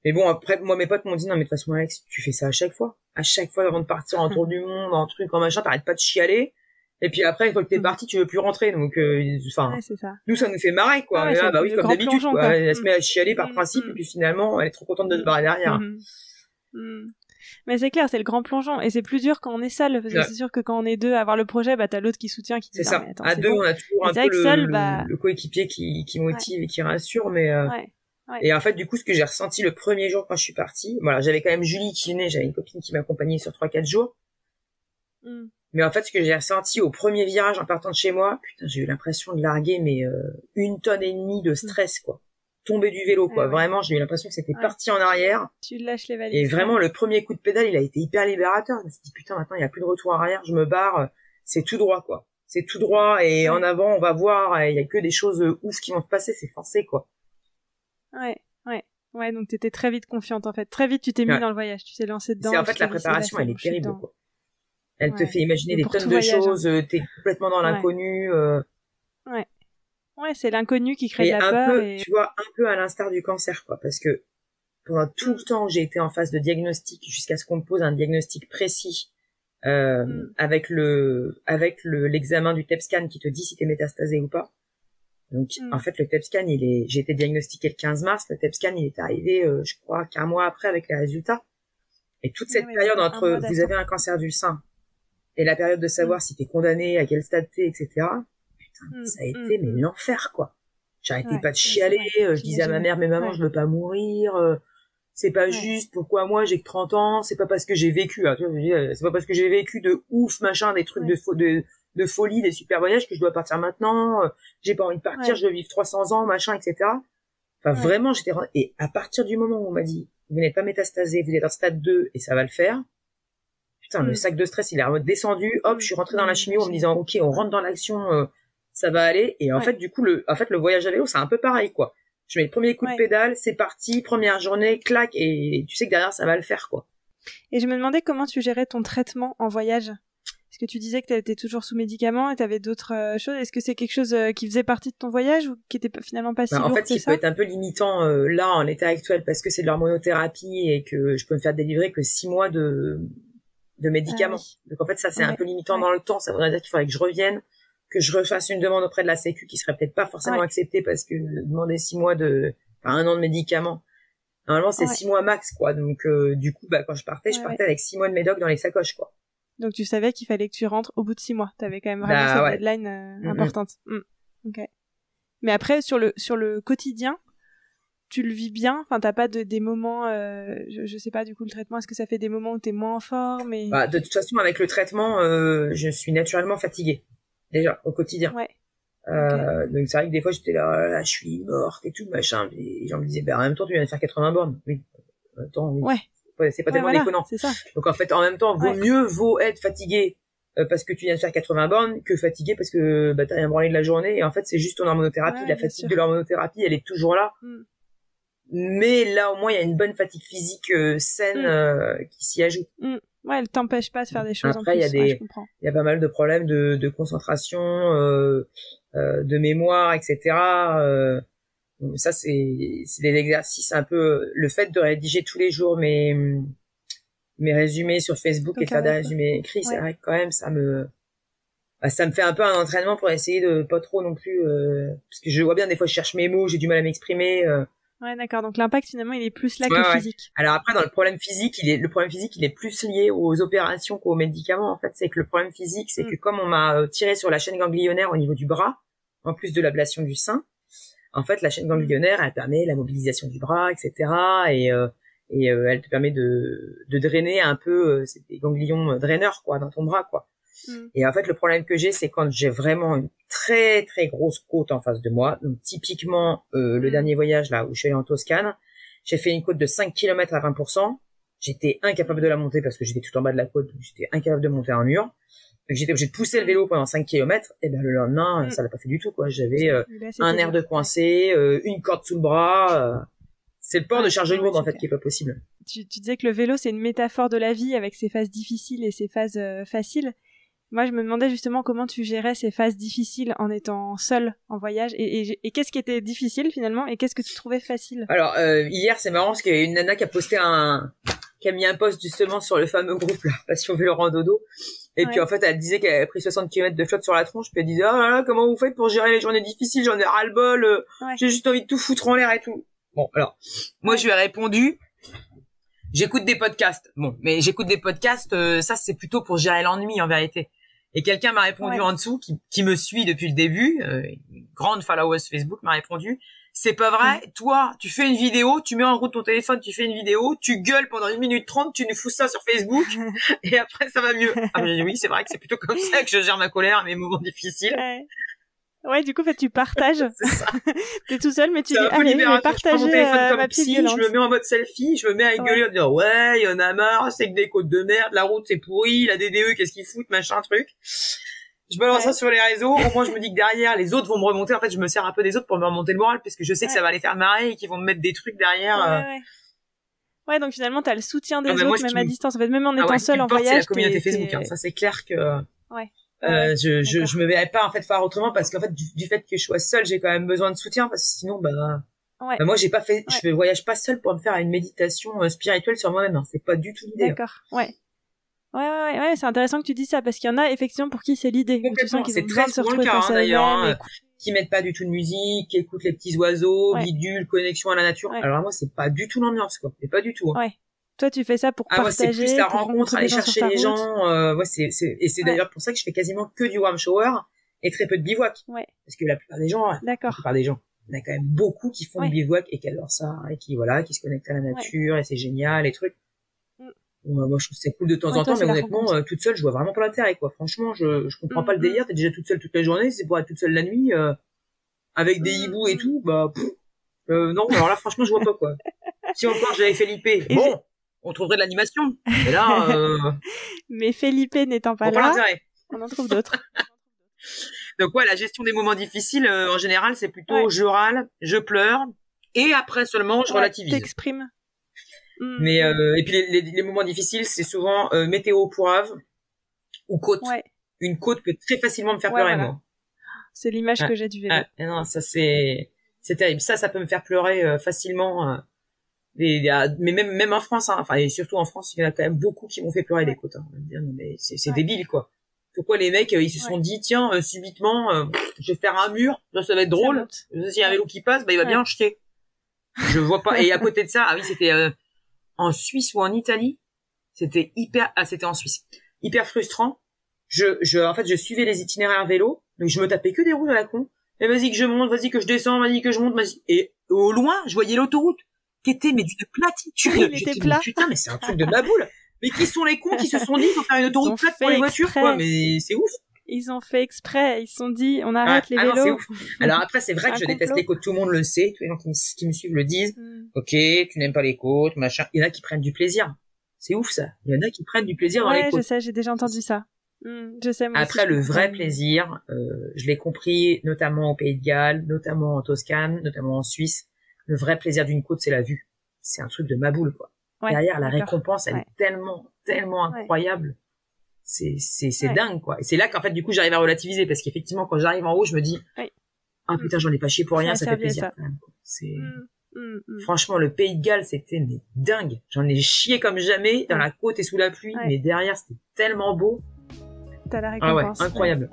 [0.04, 2.22] Mais bon, après, moi, mes potes m'ont dit, non, mais de toute façon, Alex, tu
[2.22, 2.96] fais ça à chaque fois.
[3.14, 5.84] À chaque fois, avant de partir en tour du monde, en truc, en machin, t'arrêtes
[5.84, 6.54] pas de chialer.
[7.04, 7.82] Et puis après, une fois que t'es mm.
[7.82, 8.72] parti, tu veux plus rentrer.
[8.72, 10.14] Donc, euh, enfin, ça.
[10.26, 11.28] nous, ça nous fait marrer, quoi.
[11.28, 12.54] Ah, bah oui, comme d'habitude, quoi.
[12.54, 13.90] Elle se met à chialer par mm, principe, mm.
[13.90, 15.80] et puis finalement, elle est trop contente de se barrer derrière.
[17.66, 18.80] Mais c'est clair, c'est le grand plongeon.
[18.80, 20.84] Et c'est plus dur quand on est seul, parce que c'est sûr que quand on
[20.84, 23.04] est deux, avoir le projet, bah, t'as l'autre qui soutient, qui C'est ça.
[23.20, 25.04] à deux, on a toujours un peu le, seul, bah...
[25.08, 27.68] le, coéquipier qui, qui motive et qui rassure, mais, euh,
[28.40, 30.54] et en fait, du coup, ce que j'ai ressenti le premier jour quand je suis
[30.54, 33.68] partie, voilà, j'avais quand même Julie qui venait, j'avais une copine qui m'accompagnait sur trois
[33.68, 34.16] quatre jours.
[35.22, 35.46] Mm.
[35.74, 38.40] Mais en fait, ce que j'ai ressenti au premier virage en partant de chez moi,
[38.42, 40.12] putain, j'ai eu l'impression de larguer mais euh,
[40.54, 42.20] une tonne et demie de stress, quoi.
[42.64, 43.48] Tomber du vélo, quoi.
[43.48, 45.48] Vraiment, j'ai eu l'impression que c'était parti en arrière.
[45.60, 46.38] Tu lâches les valises.
[46.38, 48.78] Et vraiment, le premier coup de pédale, il a été hyper libérateur.
[48.80, 50.64] Je me suis dit, putain, maintenant, il n'y a plus de retour arrière, je me
[50.64, 51.08] barre,
[51.44, 52.24] c'est tout droit, quoi.
[52.46, 55.42] C'est tout droit et en avant, on va voir, il y a que des choses
[55.62, 57.08] ouf qui vont se passer, c'est forcé, quoi.
[58.12, 58.84] Ouais, ouais.
[59.14, 60.66] Ouais, donc t'étais très vite confiante en fait.
[60.66, 62.50] Très vite, tu t'es mis dans le voyage, tu t'es lancé dedans.
[62.50, 64.14] C'est en fait la préparation, elle est terrible quoi.
[64.98, 66.82] Elle te fait imaginer des tonnes de choses, hein.
[66.88, 68.32] t'es complètement dans l'inconnu.
[68.32, 68.62] Euh...
[69.26, 69.46] Ouais.
[70.16, 71.82] Ouais, c'est l'inconnu qui crée de la peur.
[71.82, 71.96] et...
[71.96, 74.22] Tu vois, un peu à l'instar du cancer quoi, parce que
[74.84, 77.82] pendant tout le temps, j'ai été en phase de diagnostic jusqu'à ce qu'on me pose
[77.82, 79.12] un diagnostic précis.
[79.64, 80.34] Euh, mm.
[80.38, 84.28] avec le avec le l'examen du TEP scan qui te dit si t'es métastasé ou
[84.28, 84.50] pas.
[85.32, 85.72] Donc mm.
[85.72, 88.54] en fait le TEP scan il est j'ai été diagnostiqué le 15 mars, le TEP
[88.54, 91.42] scan il est arrivé euh, je crois qu'un mois après avec les résultats.
[92.22, 94.62] Et toute cette période entre vous avez un cancer du sein
[95.36, 96.20] et la période de savoir mm.
[96.20, 97.88] si t'es condamné, à quel stade t'es, etc.
[98.58, 99.06] Putain, mm.
[99.06, 100.54] ça a été mais l'enfer quoi.
[101.02, 103.66] J'arrêtais pas de chialer, euh, je disais à ma mère mais maman je veux pas
[103.66, 104.36] mourir.
[104.36, 104.56] Euh,
[105.14, 108.26] c'est pas juste pourquoi moi j'ai que 30 ans c'est pas parce que j'ai vécu
[108.26, 111.64] hein, c'est pas parce que j'ai vécu de ouf machin des trucs de de
[111.94, 114.24] de folie, des super voyages que je dois partir maintenant.
[114.24, 114.28] Euh,
[114.60, 116.90] j'ai pas envie de partir, je veux vivre 300 ans, machin, etc.
[117.64, 118.32] Enfin, vraiment, j'étais...
[118.54, 121.44] Et à partir du moment où on m'a dit, vous n'êtes pas métastasé, vous êtes
[121.44, 122.82] en stade 2 et ça va le faire,
[123.80, 124.16] putain, le mm.
[124.16, 125.60] sac de stress, il est descendu.
[125.64, 128.12] Hop, je suis rentrée dans la chimio en me disant, OK, on rentre dans l'action,
[128.12, 128.24] euh,
[128.72, 129.36] ça va aller.
[129.38, 131.38] Et en fait, du coup, le, en fait, le voyage à vélo, c'est un peu
[131.38, 131.94] pareil, quoi.
[132.28, 135.84] Je mets le premier coup de pédale, c'est parti, première journée, clac, et tu sais
[135.84, 136.86] que derrière, ça va le faire, quoi.
[137.52, 139.92] Et je me demandais comment tu gérais ton traitement en voyage?
[140.62, 143.34] Que tu disais que tu étais toujours sous médicaments et tu avais d'autres euh, choses
[143.34, 145.90] Est-ce que c'est quelque chose euh, qui faisait partie de ton voyage ou qui était
[146.00, 148.62] finalement pas si bah, En fait, il peut être un peu limitant euh, là en
[148.62, 152.02] l'état actuel parce que c'est de l'hormonothérapie et que je peux me faire délivrer que
[152.02, 153.00] six mois de
[153.78, 154.38] de médicaments.
[154.38, 156.20] Ah Donc en fait, ça c'est un peu limitant dans le temps.
[156.20, 157.42] Ça voudrait dire qu'il faudrait que je revienne,
[157.90, 160.80] que je refasse une demande auprès de la Sécu qui serait peut-être pas forcément acceptée
[160.80, 163.82] parce que demander six mois de, enfin un an de médicaments.
[164.46, 165.74] Normalement, c'est six mois max, quoi.
[165.74, 168.46] Donc, du coup, bah, quand je partais, je partais avec six mois de médoc dans
[168.46, 169.12] les sacoches, quoi.
[169.58, 171.52] Donc tu savais qu'il fallait que tu rentres au bout de six mois.
[171.58, 173.70] Tu avais quand même vraiment bah, cette deadline euh, importante.
[173.86, 173.98] Mm.
[174.46, 174.60] Ok.
[175.42, 177.18] Mais après sur le sur le quotidien,
[178.08, 178.80] tu le vis bien?
[178.82, 180.06] Enfin t'as pas de des moments.
[180.06, 181.78] Euh, je, je sais pas du coup le traitement.
[181.78, 183.44] Est-ce que ça fait des moments où t'es moins fort?
[183.44, 187.04] Mais bah, de toute façon avec le traitement, euh, je suis naturellement fatiguée
[187.52, 188.32] déjà au quotidien.
[188.34, 188.48] Ouais.
[189.68, 192.48] Donc c'est vrai que des fois j'étais là, là, je suis morte et tout machin.
[192.52, 194.60] Et les gens me disaient, bah, en même temps tu viens de faire 80 bornes.
[194.66, 194.80] Oui.
[195.38, 195.82] En temps, oui.
[195.82, 196.00] Ouais
[196.50, 197.24] c'est pas tellement déconnant.
[197.36, 197.50] Ça.
[197.74, 200.16] Donc en fait, en même temps, vaut mieux vaut être fatigué
[200.58, 203.36] euh, parce que tu viens de faire 80 bornes que fatigué parce que bah, t'as
[203.36, 204.18] rien branlé de la journée.
[204.18, 205.46] Et en fait, c'est juste ton hormonothérapie.
[205.46, 207.32] la fatigue de l'hormonothérapie, elle est toujours là.
[207.42, 207.62] Mm.
[208.54, 211.46] Mais là, au moins, il y a une bonne fatigue physique euh, saine mm.
[211.46, 212.68] euh, qui s'y ajoute.
[212.78, 212.96] Mm.
[213.24, 215.18] Ouais, elle t'empêche pas de faire des choses Après, en il y a des-.
[215.62, 217.60] Il y a pas mal de problèmes de, de concentration,
[218.94, 220.18] de mémoire, etc.
[220.76, 221.20] Euh,
[221.96, 224.30] ça, c'est c'est des exercices un peu...
[224.34, 226.14] Le fait de rédiger tous les jours mes,
[227.38, 230.12] mes résumés sur Facebook Donc, et de faire des résumés écrits, c'est vrai que quand
[230.12, 230.88] même, ça me...
[231.80, 234.46] bah, ça me fait un peu un entraînement pour essayer de pas trop non plus...
[234.46, 236.78] euh, parce que je vois bien, des fois, je cherche mes mots, j'ai du mal
[236.78, 237.44] à m'exprimer.
[237.46, 237.64] euh,
[238.00, 238.42] Ouais, d'accord.
[238.42, 239.94] Donc l'impact finalement, il est plus là Ouais, que ouais.
[239.96, 240.32] physique.
[240.34, 243.12] Alors après, dans le problème physique, il est le problème physique, il est plus lié
[243.12, 244.72] aux opérations qu'aux médicaments.
[244.72, 246.10] En fait, c'est que le problème physique, c'est Mm.
[246.10, 248.78] que comme on m'a euh, tiré sur la chaîne ganglionnaire au niveau du bras,
[249.22, 250.44] en plus de l'ablation du sein,
[251.12, 253.92] en fait, la chaîne ganglionnaire, elle permet la mobilisation du bras, etc.
[254.50, 254.88] Et euh,
[255.30, 258.98] et euh, elle te permet de de drainer un peu, euh, c'est des ganglions euh,
[258.98, 260.28] draineurs quoi dans ton bras quoi.
[260.68, 260.86] Mm.
[260.94, 264.40] Et en fait, le problème que j'ai, c'est quand j'ai vraiment une très très grosse
[264.40, 265.38] côte en face de moi.
[265.42, 266.92] Donc typiquement, euh, le Mm.
[266.92, 268.54] dernier voyage là où je suis allée en Toscane,
[269.04, 270.98] j'ai fait une côte de 5 km à 20%.
[271.40, 273.80] J'étais incapable de la monter parce que j'étais tout en bas de la côte, donc
[273.80, 275.10] j'étais incapable de monter un mur.
[275.68, 277.52] J'étais obligé de pousser le vélo pendant 5 km.
[277.62, 278.50] Et ben le lendemain, Mm.
[278.50, 279.28] ça l'a pas fait du tout quoi.
[279.28, 279.82] J'avais euh,
[280.20, 282.76] un air de coincé, euh, une corde sous le bras.
[282.80, 282.98] euh.
[283.60, 284.80] C'est le port de Ouais, charge ouais, lourde en fait clair.
[284.80, 285.40] qui est pas possible.
[285.66, 288.28] tu, tu disais que le vélo c'est une métaphore de la vie avec ses phases
[288.30, 290.12] difficiles et ses phases faciles.
[290.74, 294.56] Moi, je me demandais justement comment tu gérais ces phases difficiles en étant seule en
[294.58, 298.06] voyage et, et, et qu'est-ce qui était difficile finalement et qu'est-ce que tu trouvais facile?
[298.08, 300.92] Alors hier c'est marrant parce qu'il y a une nana qui a posté un
[301.42, 304.40] qui a mis un post justement sur le fameux groupe là, Passion Vélo Randodo.
[304.96, 307.24] Et puis en fait elle disait qu'elle avait pris 60 km de flotte sur la
[307.24, 309.84] tronche, puis elle disait oh là là comment vous faites pour gérer les journées difficiles,
[309.84, 311.14] j'en ai ras le bol, euh, Ouais.
[311.18, 312.64] j'ai juste envie de tout foutre en l'air et tout.
[312.94, 313.36] Bon alors
[313.82, 314.78] moi je lui ai répondu
[315.92, 316.90] j'écoute des podcasts.
[316.96, 320.50] Bon mais j'écoute des podcasts, euh, ça c'est plutôt pour gérer l'ennui en vérité.
[320.94, 321.80] Et quelqu'un m'a répondu Ouais.
[321.80, 325.72] en dessous qui, qui me suit depuis le début, euh, une grande follower Facebook m'a
[325.72, 326.20] répondu
[326.52, 327.32] c'est pas vrai.
[327.34, 330.36] Toi, tu fais une vidéo, tu mets en route ton téléphone, tu fais une vidéo,
[330.40, 332.86] tu gueules pendant une minute trente, tu nous fous ça sur Facebook,
[333.42, 334.32] et après ça va mieux.
[334.54, 336.82] Ah mais oui, c'est vrai que c'est plutôt comme ça que je gère ma colère
[336.82, 337.74] et mes moments difficiles.
[337.76, 338.06] Ouais.
[338.84, 340.04] Ouais, du coup, en fait, tu partages.
[340.16, 340.46] C'est ça.
[341.08, 342.52] T'es tout seul, mais tu dis, allez, je vais libérateur.
[342.56, 344.96] Je prends mon partager téléphone euh, comme ma psy, je me mets en mode selfie,
[344.96, 347.34] je me mets à gueuler, à dire ouais, il y en a marre, c'est que
[347.34, 350.68] des côtes de merde, la route c'est pourri, la DDE qu'est-ce qu'ils foutent, machin truc.
[351.72, 352.02] Je balance Ouais.
[352.02, 354.24] ça sur les réseaux, au moins je me dis que derrière les autres vont me
[354.24, 356.20] remonter, en fait je me sers un peu des autres pour me remonter le moral,
[356.22, 356.76] parce que je sais que Ouais.
[356.76, 358.76] ça va les faire marrer et qu'ils vont me mettre des trucs derrière.
[358.78, 359.20] Ouais, euh, ouais.
[360.28, 362.36] Ouais, donc finalement, t'as le soutien des Ah, bah, autres, même à me- distance.
[362.36, 364.32] En fait, même en Ah étant qui seul en porte, c'est voyage, la communauté Facebook.
[364.34, 364.44] hein.
[364.44, 365.90] Ça c'est clair que Ouais.
[366.22, 366.56] euh, Ouais.
[366.56, 367.06] je, je D'accord.
[367.08, 369.36] je me verrais pas en fait faire autrement parce qu'en fait du, du fait que
[369.36, 371.50] je sois seule, j'ai quand même besoin de soutien parce que sinon bah,
[372.20, 372.36] Ouais.
[372.38, 375.28] bah, moi j'ai pas fait, je voyage pas seule pour me faire une méditation euh,
[375.28, 376.14] spirituelle sur moi-même.
[376.14, 376.22] hein.
[376.30, 377.06] C'est pas du tout l'idée.
[377.06, 377.08] hein.
[377.08, 377.32] D'accord.
[377.50, 377.74] Ouais,
[378.54, 380.88] ouais, ouais, ouais, c'est intéressant que tu dis ça parce qu'il y en a effectivement
[380.90, 381.62] pour qui c'est l'idée.
[382.06, 383.86] c'est très souvent le cas, hein, d'ailleurs, et cou-
[384.18, 386.84] Qui mettent pas du tout de musique, qui écoutent les petits oiseaux, Ouais.
[386.84, 388.10] bidule, connexion à la nature.
[388.10, 388.20] Ouais.
[388.22, 389.72] Alors moi c'est pas du tout l'ambiance quoi.
[389.80, 390.30] C'est pas du tout.
[390.36, 390.40] hein.
[390.40, 390.52] Ouais.
[390.98, 393.48] Toi, tu fais ça pour Ah moi c'est partager, plus la rencontre, aller gens chercher
[393.48, 394.06] les gens.
[394.06, 395.30] Euh, ouais, c'est c'est et c'est Ouais.
[395.30, 397.10] d'ailleurs pour ça que je fais quasiment que du warm shower
[397.64, 398.38] et très peu de bivouac.
[398.46, 398.66] Ouais.
[398.86, 401.12] Parce que la plupart des gens, la plupart des gens, il y en a quand
[401.12, 402.08] même beaucoup qui font Ouais.
[402.08, 404.98] du bivouac et qui adorent ça et qui voilà, qui se connectent à la nature
[404.98, 405.96] et c'est génial les trucs.
[407.04, 409.02] Ouais, moi je trouve que c'est cool de temps Ouais, en temps, mais honnêtement, euh,
[409.02, 410.30] toute seule, je vois vraiment pas l'intérêt quoi.
[410.30, 411.62] Franchement, je je comprends Mm, pas le mm.
[411.62, 411.86] délire.
[411.86, 414.12] T'es déjà toute seule toute la journée, c'est pour être toute seule la nuit euh,
[414.94, 416.44] avec des Mm, hiboux et tout, bah pff,
[417.10, 417.46] euh, non.
[417.48, 418.54] Alors là, franchement, je vois pas quoi.
[419.14, 420.62] Si encore j'avais Felipe, Et bon,
[421.02, 421.82] on trouverait de l'animation.
[422.06, 422.98] Mais là, euh,
[423.68, 425.42] Mais Felipe n'étant pas pas là, l'intérêt.
[425.70, 426.36] on en trouve d'autres.
[427.78, 430.50] Donc ouais, la gestion des moments difficiles, euh, en général, c'est plutôt Ouais.
[430.50, 431.80] je râle, je pleure,
[432.34, 433.72] et après seulement je Ouais, relativise.
[433.72, 434.28] T'exprimes.
[435.22, 435.36] Mm.
[435.40, 438.92] Mais euh, et puis les, les- les moments difficiles, c'est souvent euh, météo pourrave
[439.88, 440.20] ou côte.
[440.22, 440.42] Ouais.
[440.80, 442.50] Une côte peut très facilement me faire Ouais, pleurer voilà.
[442.52, 442.62] moi.
[443.34, 443.88] C'est l'image Ouais.
[443.88, 444.34] que j'ai du vélo.
[444.36, 446.40] Ah, et non, ça c'est c'est terrible.
[446.40, 448.28] Ça, ça peut me faire pleurer euh, facilement.
[448.32, 448.36] euh,
[449.14, 451.80] des- des- ah, mais même même en France, hein, enfin et surtout en France, il
[451.80, 453.36] y en a quand même beaucoup qui m'ont fait pleurer des côtes.
[453.36, 453.46] Hein.
[453.94, 454.56] Mais c'est c'est Ouais.
[454.56, 455.10] débile quoi.
[455.54, 458.06] Pourquoi les mecs euh, ils se sont dit tiens euh, subitement euh,
[458.40, 460.06] je vais faire un mur, ça, ça va être drôle.
[460.32, 461.48] S'il y a un vélo qui passe, bah il va Ouais.
[461.48, 461.98] bien chier.
[462.90, 463.40] Je vois pas.
[463.42, 464.70] Et à côté de ça, ah oui c'était euh,
[465.42, 466.58] en Suisse ou en Italie,
[467.14, 468.64] c'était hyper ah c'était en Suisse,
[469.02, 469.80] hyper frustrant.
[470.28, 473.32] Je je en fait je suivais les itinéraires vélo, donc je me tapais que des
[473.32, 473.88] routes à la con.
[474.20, 476.42] Et vas-y que je monte, vas-y que je descends, vas-y que je monte, vas-y.
[476.46, 478.20] Et au loin, je voyais l'autoroute
[478.62, 479.92] qui était mais d'une platitude.
[479.96, 480.40] Oui, il était.
[480.60, 481.88] Putain, mais c'est un truc de ma boule.
[482.22, 484.50] Mais qui sont les cons qui se sont dit faut faire une autoroute plate pour
[484.50, 485.90] les voitures quoi Mais c'est ouf.
[486.34, 487.42] Ils ont fait exprès.
[487.42, 488.94] Ils se sont dit, on arrête Ah, les ah non, vélos.
[488.96, 489.06] ouf.
[489.40, 491.62] Alors après, c'est vrai que je déteste les côtes, tout le monde le sait, tous
[491.64, 492.96] les gens qui me, qui me suivent le disent.
[492.96, 493.24] Mm.
[493.34, 495.04] Ok, tu n'aimes pas les côtes, machin.
[495.12, 496.14] Il y en a qui prennent du plaisir.
[496.58, 497.08] C'est ouf ça.
[497.26, 498.62] Il y en a qui prennent du plaisir dans les Ouais, je côtes.
[498.62, 499.66] sais, j'ai déjà entendu ça.
[500.04, 500.68] Mm, Je sais.
[500.68, 501.56] Moi Après, le vrai comprends.
[501.58, 506.42] plaisir, euh, je l'ai compris notamment au Pays de Galles, notamment en Toscane, notamment en
[506.42, 506.88] Suisse.
[507.26, 508.68] Le vrai plaisir d'une côte, c'est la vue.
[509.00, 510.10] C'est un truc de ma boule, quoi.
[510.40, 511.60] Ouais, Derrière, la récompense, elle Ouais.
[511.60, 513.54] est tellement tellement incroyable.
[514.34, 515.60] C'est c'est c'est dingue quoi.
[515.60, 518.14] Et c'est là qu'en fait du coup j'arrive à relativiser parce qu'effectivement quand j'arrive en
[518.14, 518.58] haut je me dis
[519.46, 521.10] ah putain j'en ai pas chié pour rien ça, fait plaisir.
[521.62, 521.94] C'est
[522.54, 523.00] mmh, mmh.
[523.00, 525.20] franchement le Pays de Galles c'était mais dingue.
[525.28, 528.58] J'en ai chié comme jamais dans la côte et sous la pluie mais derrière c'était
[528.74, 529.42] tellement beau.
[530.30, 530.98] T'as la récompense.
[530.98, 531.50] Ah ouais incroyable.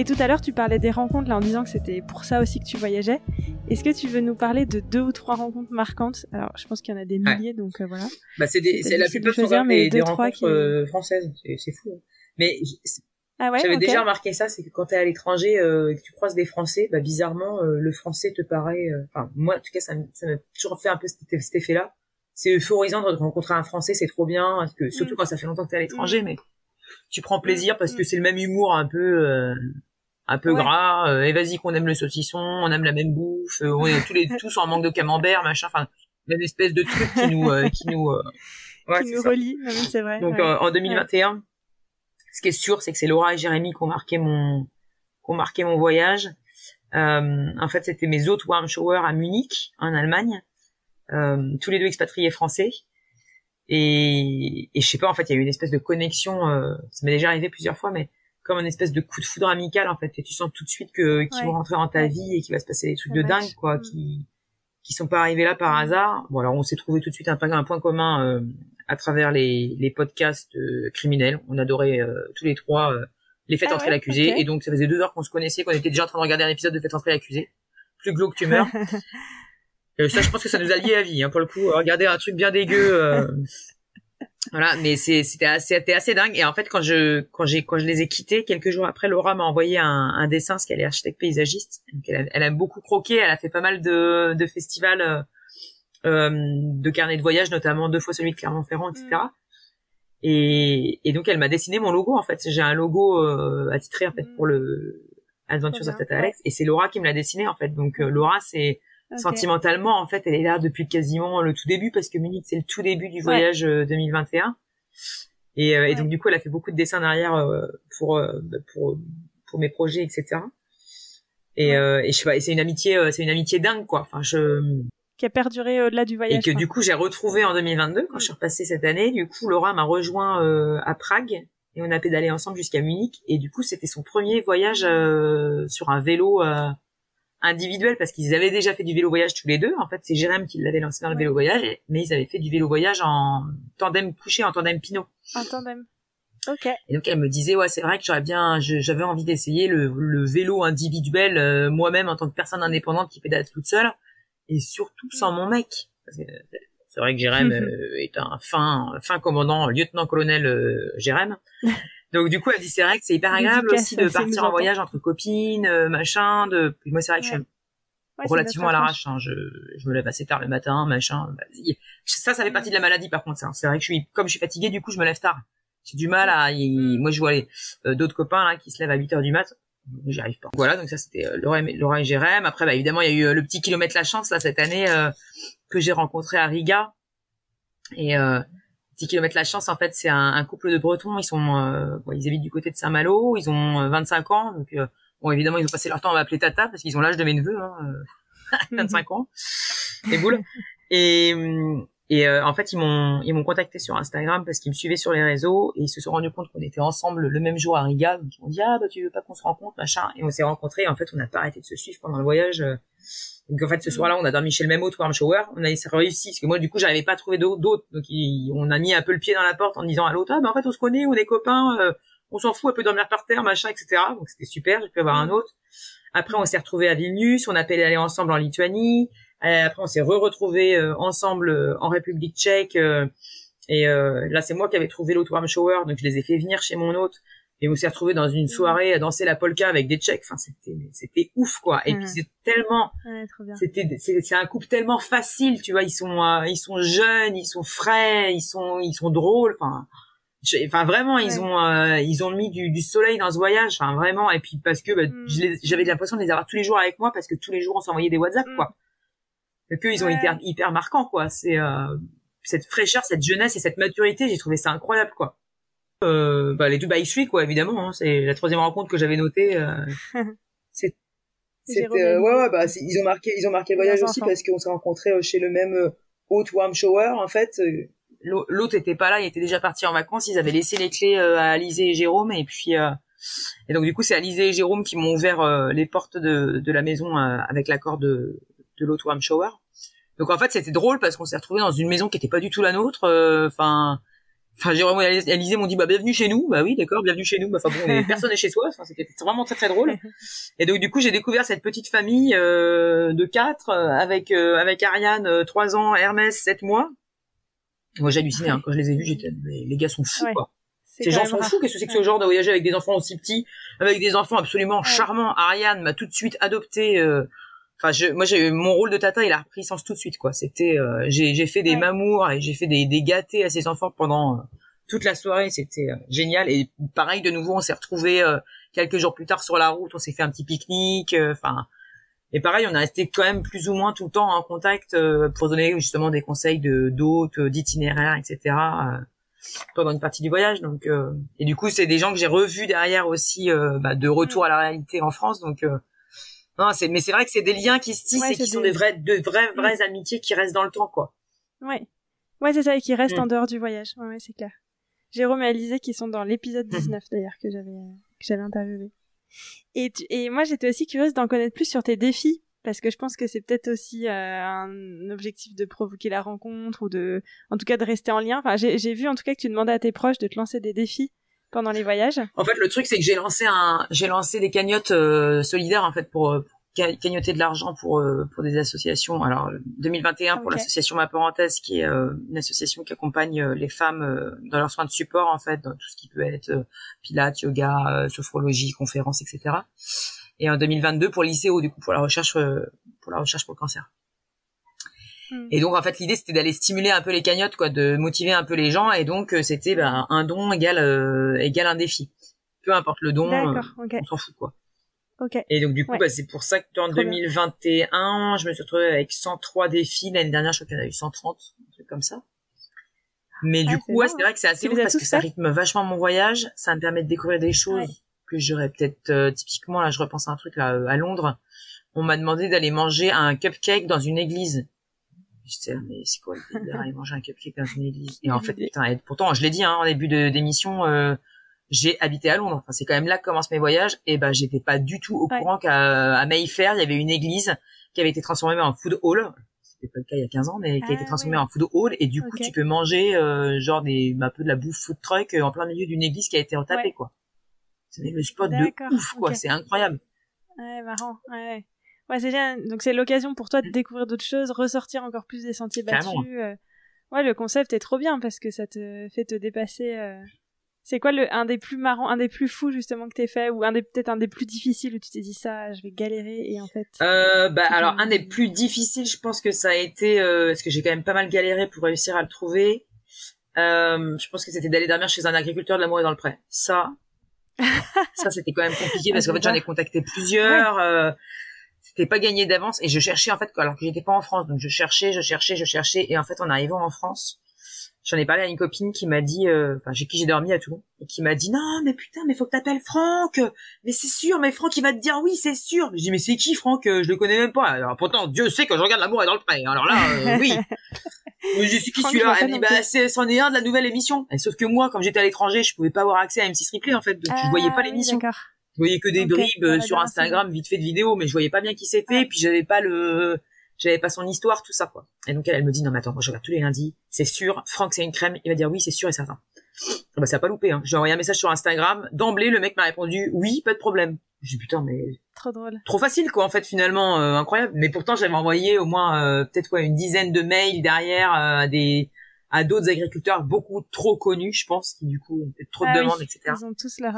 [0.00, 2.40] Et tout à l'heure, tu parlais des rencontres là en disant que c'était pour ça
[2.40, 3.20] aussi que tu voyageais.
[3.68, 6.24] Est-ce que tu veux nous parler de deux ou trois rencontres marquantes?
[6.32, 8.06] Alors, je pense qu'il y en a des milliers, donc euh, voilà.
[8.38, 8.62] Bah, c'est
[8.96, 11.30] la plupart choisir, mais des, des rencontres euh, françaises.
[11.58, 11.90] C'est fou.
[11.94, 12.00] Hein.
[12.38, 12.56] Mais
[13.38, 15.96] ah ouais, j'avais déjà remarqué ça, c'est que quand tu es à l'étranger euh, et
[15.96, 18.88] que tu croises des Français, bah bizarrement, le français te paraît.
[19.12, 20.04] Enfin, moi, en tout cas, ça, m'a
[20.54, 21.94] toujours fait un peu cet, cet effet-là.
[22.32, 25.16] C'est euphorisant de rencontrer un Français, c'est trop bien, parce que surtout mm.
[25.18, 26.24] quand ça fait longtemps que tu es à l'étranger, mm.
[26.24, 26.36] mais
[27.10, 28.04] tu prends plaisir parce que mm.
[28.06, 29.52] c'est le même humour un peu
[30.30, 33.62] un peu gras euh, et vas-y qu'on aime le saucisson on aime la même bouffe
[33.62, 35.88] euh, on est tous les tous en manque de camembert machin enfin
[36.28, 38.08] une espèce de truc qui nous euh, qui nous
[38.86, 39.58] ouais, qui nous relie.
[39.68, 41.42] C'est vrai donc en 2021
[42.32, 45.30] ce qui est sûr c'est que c'est Laura et Jérémy qui ont marqué mon qui
[45.30, 46.30] ont marqué mon voyage.
[46.92, 50.40] En fait c'était mes autres warm showers à Munich en Allemagne.
[51.08, 52.70] Tous les deux expatriés français.
[53.68, 56.40] Et, et je sais pas en fait il y a eu une espèce de connexion
[56.92, 58.10] ça m'est déjà arrivé plusieurs fois mais
[58.50, 60.68] comme un espèce de coup de foudre amical en fait et tu sens tout de
[60.68, 63.12] suite que qu'ils vont rentrer dans ta vie et qu'il va se passer des trucs
[63.12, 63.82] de dingue quoi mm.
[63.82, 64.26] qui
[64.82, 65.84] qui sont pas arrivés là par mm.
[65.84, 66.26] hasard.
[66.30, 68.40] Bon alors on s'est trouvé tout de suite un, un point commun euh,
[68.88, 71.38] à travers les les podcasts euh, criminels.
[71.48, 72.92] On adorait euh, tous les trois
[73.46, 74.34] les fêtes ah entrer l'accusé.
[74.36, 76.24] et donc ça faisait deux heures qu'on se connaissait qu'on était déjà en train de
[76.24, 77.52] regarder un épisode de fêtes entrer l'accusé.
[77.98, 78.66] Plus glauque tu meurs.
[80.08, 81.70] Ça je pense que ça nous a lié à vie hein, pour le coup.
[81.70, 83.28] Regarder un truc bien dégueu
[84.52, 86.36] voilà, mais c'est c'était assez c'était assez dingue.
[86.36, 89.06] Et en fait quand je quand j'ai quand je les ai quittés quelques jours après
[89.06, 91.82] Laura m'a envoyé un, un dessin parce qu'elle est architecte paysagiste.
[91.92, 95.22] Donc elle, elle, aime beaucoup croquer elle a fait pas mal de de festivals euh,
[96.06, 99.28] euh de carnets de voyage notamment deux fois celui de Clermont-Ferrand etc mm.
[100.22, 102.40] et et donc elle m'a dessiné mon logo en fait.
[102.46, 105.10] J'ai un logo euh, attitré en fait pour le
[105.50, 106.40] Adventures of Tata Alex.
[106.44, 107.68] Et c'est Laura qui me l'a dessiné en fait.
[107.74, 108.80] Donc euh, Laura c'est
[109.18, 112.56] Sentimentalement, en fait, elle est là depuis quasiment le tout début parce que Munich, c'est
[112.56, 114.46] le tout début du voyage 2021.
[114.46, 114.52] Euh,
[115.56, 117.66] et, euh, et, donc, du coup, elle a fait beaucoup de dessins derrière euh,
[117.98, 118.98] pour, bah, pour,
[119.48, 120.42] pour mes projets, etc.
[121.56, 124.00] Et, et je sais pas, et c'est une amitié, c'est une amitié dingue, quoi.
[124.00, 124.82] Enfin, je,
[125.20, 126.38] qui a perduré au-delà du voyage.
[126.38, 129.12] Et que du coup j'ai retrouvé en 2022 quand je suis repassée cette année.
[129.12, 131.46] Du coup Laura m'a rejoint euh, à Prague
[131.76, 133.20] et on a pédalé ensemble jusqu'à Munich.
[133.28, 136.70] Et du coup c'était son premier voyage euh, sur un vélo euh,
[137.42, 139.72] individuel parce qu'ils avaient déjà fait du vélo voyage tous les deux.
[139.78, 142.38] En fait, c'est Jérém qui l'avait lancé dans le vélo voyage, mais ils avaient fait
[142.38, 143.44] du vélo voyage en
[143.78, 145.06] tandem couché, en tandem pinot.
[145.34, 145.86] En tandem.
[146.48, 146.68] Ok.
[146.88, 149.92] Et donc elle me disait ouais c'est vrai que j'aurais bien j'avais envie d'essayer le,
[149.94, 153.92] le, vélo individuel euh, moi-même en tant que personne indépendante qui pédale toute seule
[154.48, 155.90] et surtout sans mon mec.
[156.08, 161.36] C'est vrai que Jérém euh, est un fin fin commandant lieutenant-colonel euh, Jérém.
[162.12, 164.50] Donc du coup, elle dit c'est vrai que c'est hyper agréable aussi de partir en
[164.50, 166.46] voyage entre copines, euh, machin.
[166.48, 167.44] De moi c'est vrai que je suis
[168.18, 169.06] relativement à l'arrache.
[169.06, 169.18] Hein.
[169.18, 169.30] Je,
[169.78, 171.28] je me lève assez tard le matin, machin.
[171.36, 171.44] Bah,
[172.04, 173.38] ça, ça fait partie de la maladie par contre.
[173.38, 173.50] Ça.
[173.52, 175.40] C'est vrai que je suis comme je suis fatiguée, du coup je me lève tard.
[175.84, 176.52] J'ai du mal à.
[176.52, 176.98] Mm.
[176.98, 177.48] Moi je vois les
[177.86, 179.54] euh, d'autres copains là qui se lèvent à 8 heures du mat.
[180.06, 180.50] J'y arrive pas.
[180.56, 182.44] Voilà, donc ça c'était euh, Laura, Laura et Jérém.
[182.44, 184.58] Après, bah, évidemment, il y a eu euh, le petit kilomètre la chance là cette
[184.58, 184.86] année
[185.68, 186.92] que j'ai rencontré à Riga.
[187.96, 188.14] Et
[189.00, 191.18] 10 km la chance, en fait, c'est un, couple de Bretons.
[191.18, 193.34] Ils sont, euh, bon, ils habitent du côté de Saint-Malo.
[193.38, 194.52] Ils ont 25 euh, ans.
[194.52, 194.86] Donc, euh,
[195.22, 197.24] bon, évidemment, ils ont passé leur temps à m'appeler Tata parce qu'ils ont l'âge de
[197.24, 197.76] mes neveux, hein,
[198.72, 199.28] 25 ans.
[200.12, 200.40] Et boule.
[200.90, 201.34] Et,
[202.10, 205.12] et en fait, ils m'ont, ils m'ont contacté sur Instagram parce qu'ils me suivaient sur
[205.12, 207.84] les réseaux et ils se sont rendus compte qu'on était ensemble le même jour à
[207.84, 208.18] Riga.
[208.18, 210.10] Donc, ils m'ont dit, ah, bah, tu veux pas qu'on se rencontre, machin?
[210.16, 210.86] Et on s'est rencontrés.
[210.88, 212.62] En fait, on n'a pas arrêté de se suivre pendant le voyage.
[213.50, 213.92] Donc en fait, ce mm.
[213.92, 215.42] soir-là, on a dormi chez le même hôte Warm Shower.
[215.56, 217.84] On a réussi parce que moi, du coup, j'arrivais pas à trouver d'autres.
[217.92, 218.04] Donc
[218.54, 220.40] on a mis un peu le pied dans la porte en disant à l'autre, ah
[220.40, 221.92] ben en fait, on se connaît, on est copains, euh,
[222.30, 224.02] on s'en fout, on peut dormir par terre, machin, etc.
[224.16, 224.80] Donc c'était super.
[224.80, 225.32] J'ai pu avoir un mm.
[225.32, 225.54] autre.
[226.14, 227.48] Après, on s'est retrouvés à Vilnius.
[227.48, 229.10] On a aller ensemble en Lituanie.
[229.44, 232.76] Euh, après, on s'est re-retrouvés euh, ensemble en République Tchèque.
[232.76, 236.38] et là, c'est moi qui avais trouvé l'autre Warm Shower, donc je les ai fait
[236.38, 237.20] venir chez mon hôte
[237.62, 240.22] et on s'est retrouvé dans une soirée à danser la polka avec des tchèques.
[240.24, 241.82] Enfin c'était c'était ouf quoi.
[241.86, 242.90] Et puis c'est tellement
[243.58, 245.82] c'était c'est un couple tellement facile tu vois.
[245.82, 249.56] Ils sont euh, ils sont jeunes ils sont frais ils sont ils sont drôles.
[249.60, 249.86] Enfin
[250.66, 253.76] enfin vraiment ils ont euh, ils ont mis du, du, soleil dans ce voyage.
[253.78, 254.30] Enfin vraiment.
[254.30, 255.58] Et puis parce que bah, mm.
[255.62, 257.76] j'avais l'impression de les avoir tous les jours avec moi parce que tous les jours
[257.76, 258.56] on s'envoyait des WhatsApp mm.
[258.56, 258.74] quoi.
[259.70, 261.28] Et que ils ont été hyper marquants quoi.
[261.28, 261.94] C'est euh,
[262.42, 265.36] cette fraîcheur cette jeunesse et cette maturité j'ai trouvé ça incroyable quoi
[266.02, 269.56] euh, bah, les Dubai Street quoi évidemment hein, c'est la troisième rencontre que j'avais notée
[269.56, 269.84] euh,
[270.72, 270.96] c'est
[271.64, 274.58] C'était ouais, ouais bah ils ont marqué ils ont marqué le voyage aussi parce qu'on
[274.58, 275.92] s'est rencontrés chez le même
[276.28, 277.60] hôte warm shower en fait
[278.22, 281.16] l'autre était pas là, il était déjà parti en vacances, ils avaient laissé les clés
[281.16, 284.96] à Alizé et Jérôme et puis et donc du coup c'est Alizé et Jérôme qui
[284.96, 288.40] m'ont ouvert les portes de, de la maison avec l'accord de
[288.80, 289.50] de l'autre warm shower.
[290.18, 292.40] Donc en fait, c'était drôle parce qu'on s'est retrouvé dans une maison qui était pas
[292.40, 293.04] du tout la nôtre.
[293.04, 294.00] Euh, enfin,
[294.60, 296.48] enfin, Jérôme et Alizé m'ont dit bah bienvenue chez nous.
[296.48, 297.48] Bah oui, d'accord, bienvenue chez nous.
[297.48, 298.68] Bah enfin bon, personne n'est chez soi.
[298.68, 299.94] Enfin, c'était vraiment très très drôle.
[300.58, 304.82] Et donc du coup, j'ai découvert cette petite famille euh, de quatre euh, avec avec
[304.82, 306.90] Ariane trois ans, Hermès sept mois.
[307.98, 309.04] Moi, j'hallucinais hein, quand je les ai vus.
[309.04, 310.50] J'étais les gars sont fous quoi.
[310.84, 311.58] Ces gens sont fous.
[311.60, 313.46] Qu'est-ce que c'est que ce genre de voyager avec des enfants aussi petits,
[313.80, 315.32] avec des enfants absolument charmants?
[315.34, 317.02] Ariane m'a tout de suite adopté.
[317.82, 320.18] Enfin, je, moi, j'ai mon rôle de tata, il a repris sens tout de suite,
[320.18, 320.34] quoi.
[320.34, 323.90] C'était, euh, j'ai, fait des mamours et j'ai fait des, des gâtés à ces enfants
[323.90, 324.42] pendant euh,
[324.86, 325.48] toute la soirée.
[325.48, 326.50] C'était euh, génial.
[326.50, 328.22] Et pareil, de nouveau, on s'est retrouvés
[328.74, 329.94] quelques jours plus tard sur la route.
[329.94, 331.16] On s'est fait un petit pique-nique.
[331.18, 331.66] Enfin,
[332.34, 334.94] et pareil, on a resté quand même plus ou moins tout le temps en contact
[335.36, 338.54] pour donner justement des conseils de d'hôtes, d'itinéraires, etc.
[339.74, 340.60] pendant une partie du voyage.
[340.60, 340.86] Donc,
[341.38, 343.48] et du coup, c'est des gens que j'ai revus derrière aussi,
[343.80, 345.40] bah, de retour à la réalité en France.
[345.40, 345.64] Donc
[346.60, 348.60] non, c'est, mais c'est vrai que c'est des liens qui se tissent et qui sont
[348.60, 349.88] des vrais, de vraies, vraies mm.
[349.88, 351.14] amitiés qui restent dans le temps, quoi.
[351.62, 351.88] Ouais.
[352.42, 353.22] Ouais, c'est ça, et qui restent mm.
[353.22, 353.94] en dehors du voyage.
[353.96, 354.52] Ouais, c'est clair.
[355.10, 357.06] Jérôme et Alizé qui sont dans l'épisode 19 mm.
[357.10, 358.92] d'ailleurs que j'avais, que j'avais interviewé.
[359.74, 362.98] Et, et moi, j'étais aussi curieuse d'en connaître plus sur tes défis parce que je
[362.98, 367.56] pense que c'est peut-être aussi euh, un objectif de provoquer la rencontre ou de, en
[367.56, 368.38] tout cas, de rester en lien.
[368.40, 370.38] Enfin, j'ai, j'ai vu en tout cas que tu demandais à tes proches de te
[370.38, 371.10] lancer des défis
[371.50, 374.50] pendant les voyages En fait, le truc c'est que j'ai lancé un, j'ai lancé des
[374.50, 376.42] cagnottes euh, solidaires en fait pour,
[376.74, 379.22] cagnotter de l'argent pour euh, pour des associations.
[379.22, 384.38] Alors 2021 pour l'association Ma Parenthèse, qui est euh, une association qui accompagne les femmes
[384.50, 386.64] dans leurs soins de support en fait, dans tout ce qui peut être
[387.02, 389.56] pilates, yoga, sophrologie, conférences, etc.
[390.38, 392.38] Et en 2022 pour l'ICO, du coup pour la recherche
[393.00, 393.90] pour la recherche pour le cancer.
[395.50, 398.32] Et donc en fait l'idée c'était d'aller stimuler un peu les cagnottes quoi, de motiver
[398.32, 401.74] un peu les gens et donc euh, c'était ben, un don égal euh, égal un
[401.74, 402.10] défi.
[402.62, 404.52] Peu importe le don, euh, on s'en fout quoi.
[405.18, 405.44] Okay.
[405.50, 408.88] Et donc du coup bah, c'est pour ça que en 2021 je me suis retrouvée
[408.88, 410.10] avec 103 défis.
[410.12, 412.22] L'année dernière je crois qu'il y en a eu 130, un truc comme ça.
[413.42, 415.84] Mais du coup ouais, c'est vrai que c'est assez cool parce que ça rythme vachement
[415.84, 419.98] mon voyage, ça me permet de découvrir des choses que j'aurais peut-être typiquement là je
[419.98, 421.38] repense à un truc là à Londres.
[421.94, 424.66] On m'a demandé d'aller manger un cupcake dans une église
[425.50, 428.84] je mais c'est quoi le manger un cupcake dans une église et en fait putain
[428.84, 431.16] et pourtant je l'ai dit hein, en début de d'émission euh,
[431.70, 432.56] j'ai habité à Londres.
[432.58, 433.98] Enfin c'est quand même là que commencent mes voyages.
[434.06, 437.10] Et ben j'étais pas du tout au courant qu'à à Mayfair il y avait une
[437.10, 437.54] église
[437.94, 439.32] qui avait été transformée en food hall.
[439.62, 441.36] C'était pas le cas il y a 15 ans mais qui a été ah transformée
[441.36, 441.96] en food hall.
[442.00, 445.00] Et du coup tu peux manger euh, genre des un peu de la bouffe food
[445.00, 447.12] truck euh, en plein milieu d'une église qui a été retapée quoi.
[447.88, 449.34] C'est le spot de ouf quoi.
[449.34, 450.00] C'est incroyable.
[450.58, 451.18] Ouais marrant.
[451.30, 451.64] Ouais
[452.10, 452.58] Ouais, c'est bien.
[452.58, 456.10] Donc c'est l'occasion pour toi de découvrir d'autres choses, ressortir encore plus des sentiers battus.
[456.34, 456.54] Euh.
[457.12, 459.96] Ouais, le concept est trop bien parce que ça te fait te dépasser.
[459.96, 460.20] Euh.
[460.82, 463.50] C'est quoi le un des plus marrants, un des plus fous justement que t'es fait
[463.50, 465.92] ou un des peut-être un des plus difficiles où tu t'es dit ça, je vais
[465.92, 466.88] galérer et en fait.
[467.00, 470.62] Euh, bah alors un des plus difficiles, je pense que ça a été euh, parce
[470.62, 472.86] que j'ai quand même pas mal galéré pour réussir à le trouver.
[473.56, 476.16] Euh, je pense que c'était d'aller dormir chez un agriculteur de l'amour et dans le
[476.16, 476.40] prêt.
[476.48, 476.90] Ça,
[478.14, 481.14] ça c'était quand même compliqué parce qu'en fait j'en ai contacté plusieurs.
[481.82, 484.46] C'était pas gagné d'avance et je cherchais en fait alors que j'étais pas en France.
[484.46, 487.40] Donc je cherchais je cherchais je cherchais et en fait en arrivant en France
[488.04, 490.52] j'en ai parlé à une copine qui m'a dit euh, enfin j'ai qui j'ai dormi
[490.52, 493.40] à Toulon et qui m'a dit non mais putain mais faut que t'appelles Franck.
[493.84, 496.18] Mais c'est sûr mais Franck il va te dire oui c'est sûr je dis mais
[496.18, 496.82] c'est qui Franck?
[496.84, 497.66] Je le connais même pas.
[497.66, 499.62] Alors pourtant Dieu sait que je regarde l'amour est dans le pré.
[499.66, 500.54] Alors là euh, oui.
[501.58, 503.60] Mais je suis qui celui-là elle me dit bah c'est c'en est un de la
[503.60, 504.26] nouvelle émission.
[504.30, 506.70] Et sauf que moi comme j'étais à l'étranger je pouvais pas avoir accès à M6
[506.72, 507.14] Replay en fait.
[507.14, 508.18] Donc je voyais pas ah l'émission
[508.80, 511.60] voyais que des bribes euh, sur Instagram, vite fait de vidéos, mais je voyais pas
[511.60, 513.38] bien qui c'était, puis j'avais pas le,
[513.80, 515.06] j'avais pas son histoire, tout ça, quoi.
[515.26, 517.24] Et donc, elle, me dit, non, mais attends, moi, je regarde tous les lundis, c'est
[517.24, 519.38] sûr, Franck, c'est une crème, il va dire oui, c'est sûr et certain.
[519.88, 520.82] Ah bah, ça a pas loupé, hein.
[520.84, 524.18] J'ai envoyé un message sur Instagram, d'emblée, le mec m'a répondu, oui, pas de problème.
[524.42, 525.20] J'ai dit, putain, mais.
[525.34, 525.78] Trop drôle.
[525.86, 527.72] Trop facile, quoi, en fait, finalement, euh, incroyable.
[527.74, 531.66] Mais pourtant, j'avais envoyé au moins, euh, peut-être, quoi, une dizaine de mails derrière, à
[531.66, 532.10] des,
[532.50, 535.90] à d'autres agriculteurs beaucoup trop connus, je pense, qui, du coup, ont peut-être trop de
[535.94, 536.40] ah demandes, etc.
[536.60, 537.14] Ils ont tous leur,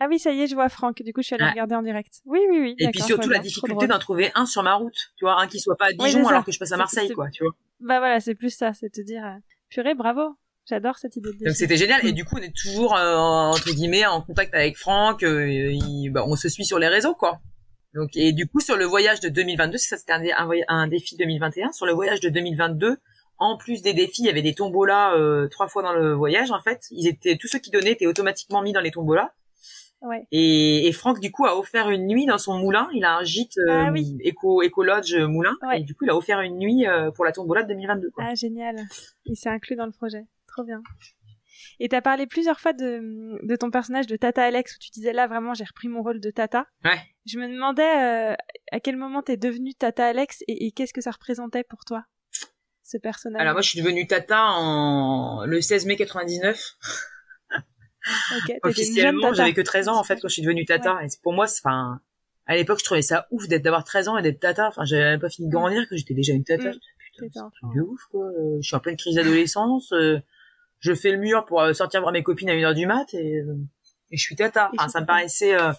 [0.00, 1.02] ah oui, ça y est, je vois Franck.
[1.02, 2.20] Du coup, je suis allée regarder en direct.
[2.24, 2.74] Oui, oui, oui.
[2.78, 4.96] Et puis surtout la difficulté d'en trouver un sur ma route.
[5.16, 7.28] Tu vois, un qui soit pas à Dijon alors que je passe à Marseille, quoi.
[7.30, 7.52] Tu vois.
[7.80, 9.38] Bah voilà, c'est plus ça, c'est te dire, euh,
[9.68, 10.36] purée, bravo.
[10.68, 11.30] J'adore cette idée.
[11.32, 12.04] De Donc c'était génial.
[12.06, 15.22] Et du coup, on est toujours euh, entre guillemets en contact avec Franck.
[15.22, 15.72] Euh,
[16.10, 17.40] bah, on se suit sur les réseaux, quoi.
[17.94, 21.16] Donc et du coup sur le voyage de 2022, ça c'était un, un, un, défi
[21.16, 21.72] 2021.
[21.72, 22.98] Sur le voyage de 2022,
[23.38, 26.50] en plus des défis, il y avait des tombolas euh, trois fois dans le voyage
[26.50, 26.82] en fait.
[26.90, 29.32] Ils étaient tous ceux qui donnaient étaient automatiquement mis dans les tombolas.
[30.00, 30.26] Ouais.
[30.30, 32.88] Et, et Franck, du coup, a offert une nuit dans son moulin.
[32.94, 34.16] Il a un gîte euh, Ah oui.
[34.20, 35.56] éco, éco lodge moulin.
[35.62, 35.80] Ouais.
[35.80, 38.10] Et du coup, il a offert une nuit euh, pour la tombola de 2022.
[38.10, 38.24] Quoi.
[38.28, 38.76] Ah, génial.
[39.24, 40.24] Il s'est inclus dans le projet.
[40.46, 40.82] Trop bien.
[41.80, 45.12] Et t'as parlé plusieurs fois de, de ton personnage de Tata Alex où tu disais
[45.12, 46.66] là vraiment j'ai repris mon rôle de Tata.
[46.84, 46.98] Ouais.
[47.26, 47.82] Je me demandais
[48.32, 48.34] euh,
[48.72, 52.04] à quel moment t'es devenue Tata Alex et, et qu'est-ce que ça représentait pour toi
[52.84, 53.40] ce personnage?
[53.42, 56.58] Alors moi, je suis devenue Tata en le 16 mai 99.
[58.36, 60.64] Ok, t'étais une jeune Officiellement, j'avais que 13 ans en fait quand je suis devenue
[60.64, 60.98] Tata.
[61.04, 62.00] Et pour moi, enfin,
[62.46, 64.68] à l'époque, je trouvais ça ouf d'être d'avoir 13 ans et d'être Tata.
[64.68, 66.70] Enfin, j'avais même pas fini de grandir que j'étais déjà une Tata.
[66.70, 66.78] Mm.
[67.18, 68.26] Putain, c'est de ouf quoi.
[68.26, 69.92] Euh, Je suis en pleine crise d'adolescence.
[69.92, 70.18] euh,
[70.80, 73.38] je fais le mur pour euh, sortir voir mes copines à 1h du mat et,
[73.40, 73.54] euh,
[74.12, 74.70] et je suis Tata.
[74.78, 75.54] Enfin, ça me paraissait.
[75.54, 75.72] euh,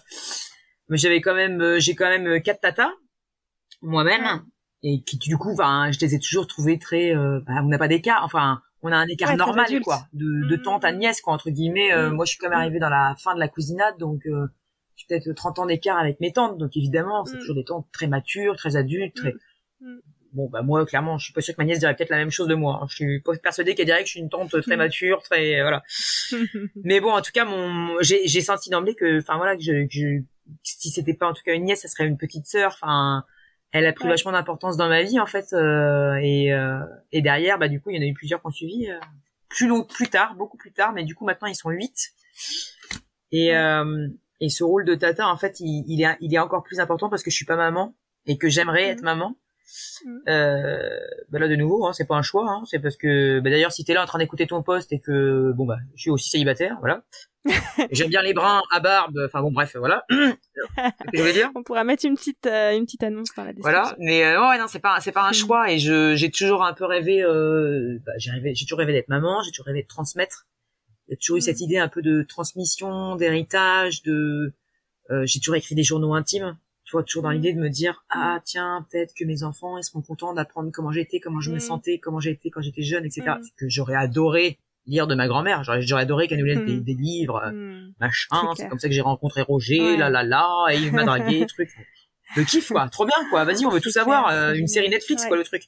[0.90, 2.90] mais j'avais quand même, j'ai quand même quatre Tatas
[3.82, 4.44] moi-même
[4.82, 7.14] et qui du coup, enfin, je les ai toujours trouvées très.
[7.16, 8.22] euh, bah, on n'a pas d'écart.
[8.24, 10.62] Enfin, on a un écart Ouais, normal quoi, de, de Mm.
[10.62, 11.92] tante à nièce quoi entre guillemets.
[11.92, 12.14] Euh, Mm.
[12.14, 14.46] Moi, je suis quand même arrivée dans la fin de la cousinade, donc euh,
[14.96, 16.58] j'ai peut-être 30 ans d'écart avec mes tantes.
[16.58, 19.34] Donc évidemment, c'est toujours des tantes très matures, très adultes, très.
[20.32, 22.30] Bon bah moi clairement, je suis pas sûre que ma nièce dirait peut-être la même
[22.30, 22.78] chose de moi.
[22.82, 22.86] hein.
[22.88, 25.82] Je suis pas persuadée qu'elle dirait que je suis une tante très mature, très voilà.
[26.84, 29.72] Mais bon, en tout cas, mon j'ai j'ai senti d'emblée que, enfin voilà, que je,
[29.86, 30.22] que je-
[30.62, 32.72] si c'était pas en tout cas une nièce, ça serait une petite sœur.
[32.80, 33.24] Enfin,
[33.72, 34.10] elle a pris Ouais.
[34.10, 35.52] vachement d'importance dans ma vie en fait.
[35.52, 36.80] euh, et euh,
[37.12, 38.90] et derrière, bah du coup, il y en a eu plusieurs qui ont suivi.
[38.90, 38.98] euh,
[39.48, 42.10] plus long, plus tard, beaucoup plus tard, mais du coup maintenant ils sont huit.
[43.32, 44.08] Et euh,
[44.40, 47.08] et ce rôle de tata, en fait, il, il est il est encore plus important
[47.10, 47.94] parce que je suis pas maman
[48.26, 49.04] et que j'aimerais être Mhm.
[49.04, 49.36] maman.
[50.04, 50.22] Mhm.
[50.28, 50.98] Euh,
[51.30, 53.72] bah là de nouveau, hein, c'est pas un choix, hein, c'est parce que bah d'ailleurs
[53.72, 56.28] si t'es là en train d'écouter ton poste et que bon bah je suis aussi
[56.30, 57.02] célibataire, voilà.
[57.90, 60.04] J'aime bien les bruns à barbe, enfin bon bref voilà.
[60.10, 61.50] Je veux dire.
[61.54, 63.80] On pourra mettre une petite euh, une petite annonce dans la description.
[63.82, 65.34] Voilà, mais euh, ouais non c'est pas c'est pas un Mhm.
[65.34, 68.92] choix et je j'ai toujours un peu rêvé, euh, bah, j'ai rêvé j'ai toujours rêvé
[68.92, 70.46] d'être maman, j'ai toujours rêvé de transmettre.
[71.12, 71.44] A toujours eu Mhm.
[71.44, 74.52] cette idée un peu de transmission, d'héritage, de
[75.10, 76.56] euh, j'ai toujours écrit des journaux intimes.
[76.90, 77.34] Tu vois, toujours dans Mhm.
[77.36, 80.90] l'idée de me dire ah tiens peut-être que mes enfants ils seront contents d'apprendre comment
[80.90, 81.60] j'étais, comment je me Mhm.
[81.60, 83.34] sentais, comment j'étais quand j'étais jeune, etc.
[83.42, 85.62] Ce que j'aurais adoré lire de ma grand-mère.
[85.62, 86.82] J'aurais j'aurais adoré qu'elle nous laisse des, Mhm.
[86.82, 87.52] des livres,
[88.00, 88.26] machin.
[88.56, 89.96] C'est C'est comme ça que j'ai rencontré Roger, Ouais.
[89.96, 91.70] là là là, et il m'a dragué, truc.
[92.36, 93.44] Le kiff quoi, trop bien quoi.
[93.44, 94.26] Vas-y, on veut tout savoir.
[94.28, 94.88] euh, une série.
[94.88, 95.28] Netflix Ouais.
[95.28, 95.62] quoi le truc.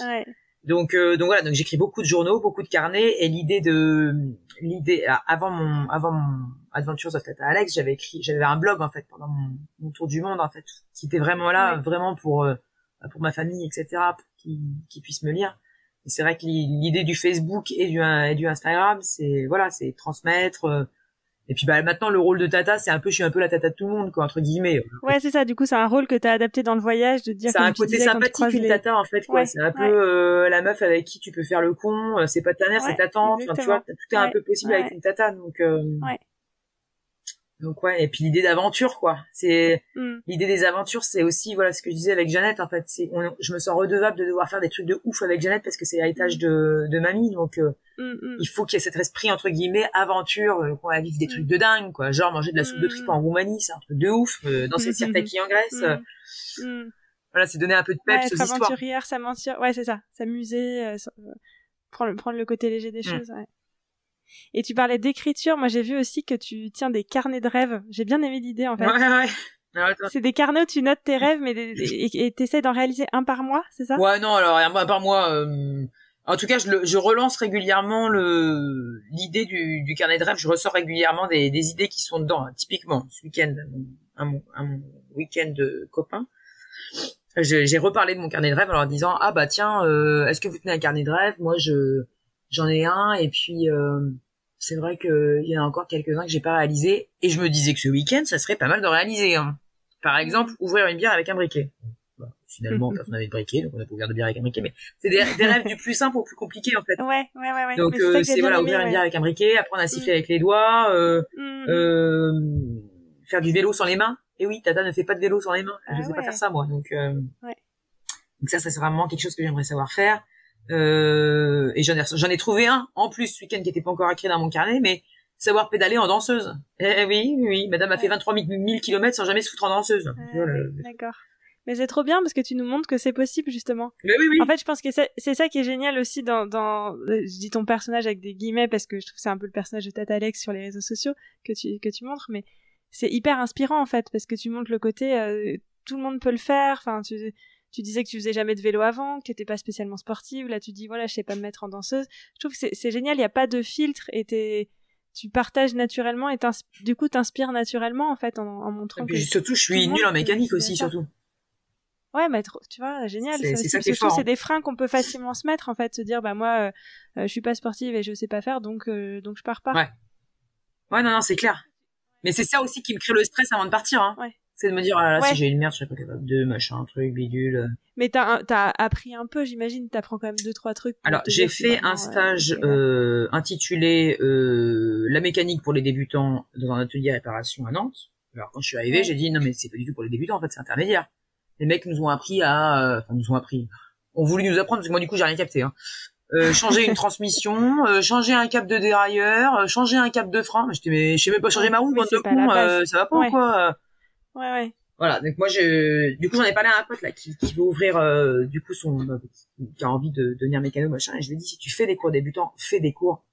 [0.00, 0.24] Ouais.
[0.64, 4.14] Donc euh, donc voilà, donc j'écris beaucoup de journaux, beaucoup de carnets et l'idée de
[4.60, 8.82] l'idée ah, avant mon avant mon Adventures of Tata Alex, j'avais écrit j'avais un blog
[8.82, 11.80] en fait pendant mon, mon tour du monde en fait qui était vraiment là Ouais.
[11.82, 12.54] vraiment pour euh,
[13.10, 13.86] pour ma famille etc
[14.16, 15.58] pour qu'ils puissent me lire.
[16.06, 19.70] Et c'est vrai que l'i- l'idée du Facebook et du et du Instagram, c'est voilà,
[19.70, 20.84] c'est transmettre euh,
[21.50, 23.40] et puis bah maintenant le rôle de tata, c'est un peu je suis un peu
[23.40, 24.82] la tata de tout le monde quoi entre guillemets.
[25.02, 25.44] Ouais, c'est ça.
[25.44, 27.72] Du coup, c'est un rôle que t'as adapté dans le voyage de dire C'est un
[27.72, 29.40] côté sympathique une les- tata en fait quoi.
[29.40, 32.18] Ouais, c'est un peu euh, la meuf avec qui tu peux faire le con.
[32.18, 33.42] euh, C'est pas ta mère, Ouais, c'est ta tante.
[33.42, 35.32] Enfin, tu vois, tout est un peu possible avec une tata.
[35.32, 36.18] Donc euh, Ouais.
[37.60, 38.02] Donc ouais.
[38.02, 39.18] Et puis l'idée d'aventure quoi.
[39.32, 40.18] C'est Hmm.
[40.26, 42.84] l'idée des aventures, c'est aussi voilà ce que je disais avec Jeannette en fait.
[42.86, 45.62] C'est on- je me sens redevable de devoir faire des trucs de ouf avec Jeannette
[45.62, 47.30] parce que c'est l'héritage de de mamie.
[47.32, 48.36] Donc euh, Hmm, hmm.
[48.40, 51.26] il faut qu'il y ait cet esprit entre guillemets aventure, euh, qu'on va vivre des
[51.26, 51.30] Mm.
[51.30, 52.12] trucs de dingue quoi.
[52.12, 53.10] Genre manger de la soupe de tripe Mm.
[53.10, 54.40] en Roumanie, c'est un truc de ouf.
[54.46, 55.12] Euh, Mm.
[55.14, 55.82] le qui en Grèce.
[55.82, 56.84] euh.
[57.32, 58.62] Voilà, c'est donner un peu de Ouais, peps être aux histoires.
[58.70, 59.58] aventurière, s'aventure.
[59.60, 60.00] Ouais, c'est ça.
[60.10, 60.82] S'amuser,
[61.90, 63.02] prendre, prendre le côté léger des Mm.
[63.02, 63.30] choses.
[63.30, 63.46] Ouais.
[64.54, 65.56] Et tu parlais d'écriture.
[65.56, 67.82] Moi, j'ai vu aussi que tu tiens des carnets de rêves.
[67.90, 68.86] J'ai bien aimé l'idée, en fait.
[68.86, 69.26] Ouais ouais.
[69.82, 70.08] Attends.
[70.10, 73.06] C'est des carnets où tu notes tes rêves, mais des- des- et t'essaies d'en réaliser
[73.12, 73.96] un par mois, c'est ça?
[73.98, 75.84] Ouais, non, alors, à part moi, euh,
[76.26, 80.36] en tout cas, je, le, je relance régulièrement le l'idée du, du carnet de rêve.
[80.38, 82.46] Je ressors régulièrement des, des idées qui sont dedans.
[82.46, 82.52] hein.
[82.56, 83.54] Typiquement, ce week-end,
[84.16, 84.82] à mon, à mon
[85.14, 86.26] week-end de copain,
[87.36, 90.40] j'ai reparlé de mon carnet de rêve en leur disant ah bah tiens, euh, est-ce
[90.40, 91.34] que vous tenez un carnet de rêve?
[91.38, 92.02] Moi, je
[92.50, 94.00] j'en ai un et puis euh,
[94.58, 97.40] c'est vrai que il y en a encore quelques-uns que j'ai pas réalisés et je
[97.40, 99.36] me disais que ce week-end, ça serait pas mal de réaliser.
[99.36, 99.58] Hein.
[100.02, 101.70] Par exemple, ouvrir une bière avec un briquet.
[102.18, 104.40] Bah, finalement, personne n'avait de briquet, donc on a pas ouvert de bière avec un
[104.42, 104.60] briquet.
[104.60, 107.00] Mais c'est des, des rêves du plus simple au plus compliqué en fait.
[107.02, 107.76] Ouais, ouais, ouais, ouais.
[107.76, 108.90] Donc euh, c'est voilà aimé, ouvrir une ouais.
[108.90, 110.16] bière avec un briquet, apprendre à siffler Mm.
[110.16, 111.64] avec les doigts, euh, Hmm.
[111.68, 112.32] euh,
[113.28, 114.16] faire du vélo sans les mains.
[114.38, 115.78] Et oui, Tata ne fait pas de vélo sans les mains.
[115.86, 116.66] Ah je sais pas faire ça moi.
[116.66, 117.54] Donc, euh, Ouais.
[118.40, 120.22] donc ça, ça c'est vraiment quelque chose que j'aimerais savoir faire.
[120.70, 123.90] Euh, et j'en ai j'en ai trouvé un en plus ce week-end qui était pas
[123.90, 125.02] encore écrit dans mon carnet, mais
[125.36, 126.54] savoir pédaler en danseuse.
[126.78, 127.68] Eh oui, oui, oui.
[127.68, 128.14] Madame a fait Ouais.
[128.14, 130.12] 23 000 kilomètres sans jamais se foutre en danseuse.
[130.34, 130.42] Oui,
[130.84, 131.14] D'accord.
[131.66, 133.92] Mais c'est trop bien parce que tu nous montres que c'est possible justement.
[134.02, 134.40] Mais oui, oui.
[134.40, 137.38] En fait, je pense que c'est ça qui est génial aussi dans, dans, euh, je
[137.38, 139.52] dis ton personnage avec des guillemets parce que je trouve que c'est un peu le
[139.52, 141.12] personnage de Tata Alex sur les réseaux sociaux
[141.44, 142.44] que tu, que tu montres, mais
[142.90, 146.20] c'est hyper inspirant en fait parce que tu montres le côté, euh, tout le monde
[146.20, 147.34] peut le faire, enfin, tu,
[147.72, 150.48] tu disais que tu faisais jamais de vélo avant, que tu n'étais pas spécialement sportive,
[150.48, 152.06] là tu dis voilà, je sais pas me mettre en danseuse.
[152.34, 154.68] Je trouve que c'est génial, il n'y a pas de filtre et
[155.14, 156.38] tu partages naturellement et
[156.82, 159.02] du coup t'inspires naturellement en fait en, en montrant.
[159.02, 161.06] Et puis surtout, je suis nul en mécanique aussi surtout.
[162.12, 163.38] Ouais, mais tu vois, génial.
[163.38, 166.22] C'est ça, c'est C'est des freins qu'on peut facilement se mettre en fait, se dire
[166.22, 166.72] bah moi,
[167.16, 169.74] euh, je suis pas sportive et je sais pas faire, donc donc je pars pas.
[169.74, 169.88] Ouais.
[170.90, 171.66] Ouais, non, non, c'est clair.
[172.24, 174.02] Mais c'est ça aussi qui me crée le stress avant de partir.
[174.02, 174.16] Hein.
[174.18, 176.24] Ouais c'est de me dire ah là, si j'ai une merde je serais pas capable
[176.24, 177.70] de machin truc bidule.
[177.96, 181.48] Mais t'as as appris un peu j'imagine t'apprends quand même deux trois trucs alors j'ai
[181.48, 187.66] fait un stage euh, intitulé euh, la mécanique pour les débutants dans un atelier réparation
[187.66, 188.10] à Nantes.
[188.34, 190.10] Alors quand je suis arrivé j'ai dit non mais c'est pas du tout pour les
[190.10, 191.06] débutants en fait c'est intermédiaire.
[191.58, 193.68] Les mecs nous ont appris à euh, enfin nous ont appris.
[194.14, 195.72] Ont voulu nous apprendre parce que moi du coup j'ai rien capté hein.
[196.32, 200.42] Euh, changer une transmission, euh, changer un cap de dérailleur, euh, changer un cap de
[200.42, 200.68] frein.
[200.70, 203.16] J'étais mais je sais même pas changer ma roue, bande de con, ça va pas
[203.16, 203.76] ou quoi
[204.34, 204.74] Ouais, ouais.
[205.00, 207.54] Voilà, donc moi je, du coup j'en ai parlé à un pote là qui, qui
[207.54, 209.18] veut ouvrir euh, du coup son, euh,
[209.74, 211.86] qui a envie de, devenir mécano machin, et je lui ai dit si tu fais
[211.86, 213.24] des cours débutants, fais des cours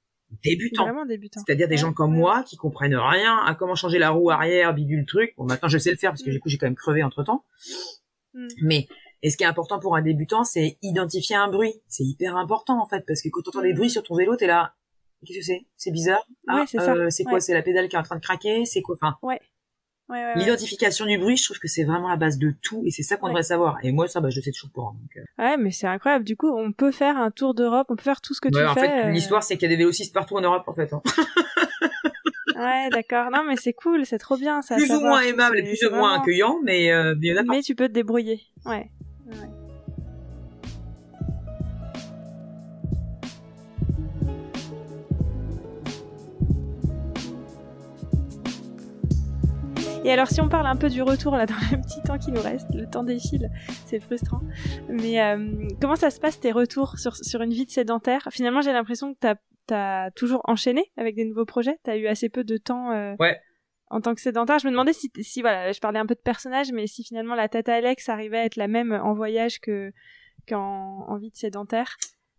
[0.45, 0.83] débutants.
[0.83, 1.41] Vraiment débutants.
[1.45, 5.05] C'est-à-dire des gens comme moi qui comprennent rien à comment changer la roue arrière, bidule
[5.05, 5.33] truc.
[5.37, 6.33] Bon maintenant je sais le faire parce que mm.
[6.33, 7.43] du coup j'ai quand même crevé entre temps.
[8.33, 8.47] Mm.
[8.61, 8.87] Mais
[9.21, 11.73] et ce qui est important pour un débutant, c'est identifier un bruit.
[11.89, 13.75] C'est hyper important en fait parce que quand tu entends des mm.
[13.75, 14.73] bruits sur ton vélo, t'es là.
[15.25, 15.65] Qu'est-ce que c'est?
[15.75, 16.25] C'est bizarre?
[16.47, 17.41] Ah, c'est euh, quoi?
[17.41, 18.63] C'est la pédale qui est en train de craquer?
[18.65, 18.95] C'est quoi?
[19.01, 19.17] Enfin.
[19.21, 19.41] Ouais.
[20.35, 23.17] L'identification du bruit, je trouve que c'est vraiment la base de tout et c'est ça
[23.17, 23.77] qu'on devrait savoir.
[23.83, 24.81] Et moi, ça, bah, je le sais toujours pas.
[24.81, 25.43] Donc, euh.
[25.43, 26.23] Ouais, mais c'est incroyable.
[26.23, 28.57] Du coup, on peut faire un tour d'Europe, on peut faire tout ce que tu
[28.57, 28.65] fais.
[28.65, 29.09] En fait, euh.
[29.09, 30.93] l'histoire, c'est qu'il y a des vélocistes partout en Europe, en fait.
[30.93, 31.01] Hein.
[32.55, 33.29] ouais, d'accord.
[33.31, 34.61] Non, mais c'est cool, c'est trop bien.
[34.61, 37.75] Ça, plus ou moins aimable et plus ou moins accueillant, mais euh, bien Mais tu
[37.75, 38.41] peux te débrouiller.
[38.65, 38.89] Ouais.
[39.27, 39.56] ouais.
[50.07, 52.31] Et alors, si on parle un peu du retour là dans le petit temps qui
[52.31, 53.49] nous reste, le temps défile,
[53.85, 54.39] c'est frustrant.
[54.87, 58.25] Mais euh, comment ça se passe tes retours sur, sur une vie de sédentaire?
[58.31, 61.77] Finalement, j'ai l'impression que tu as, toujours enchaîné avec des nouveaux projets.
[61.83, 63.15] Tu as eu assez peu de temps euh,
[63.89, 64.59] en tant que sédentaire.
[64.59, 67.35] Je me demandais si, si, voilà, je parlais un peu de personnage, mais si finalement
[67.35, 69.91] la Tata Alex arrivait à être la même en voyage que
[70.47, 71.97] qu'en en vie de sédentaire.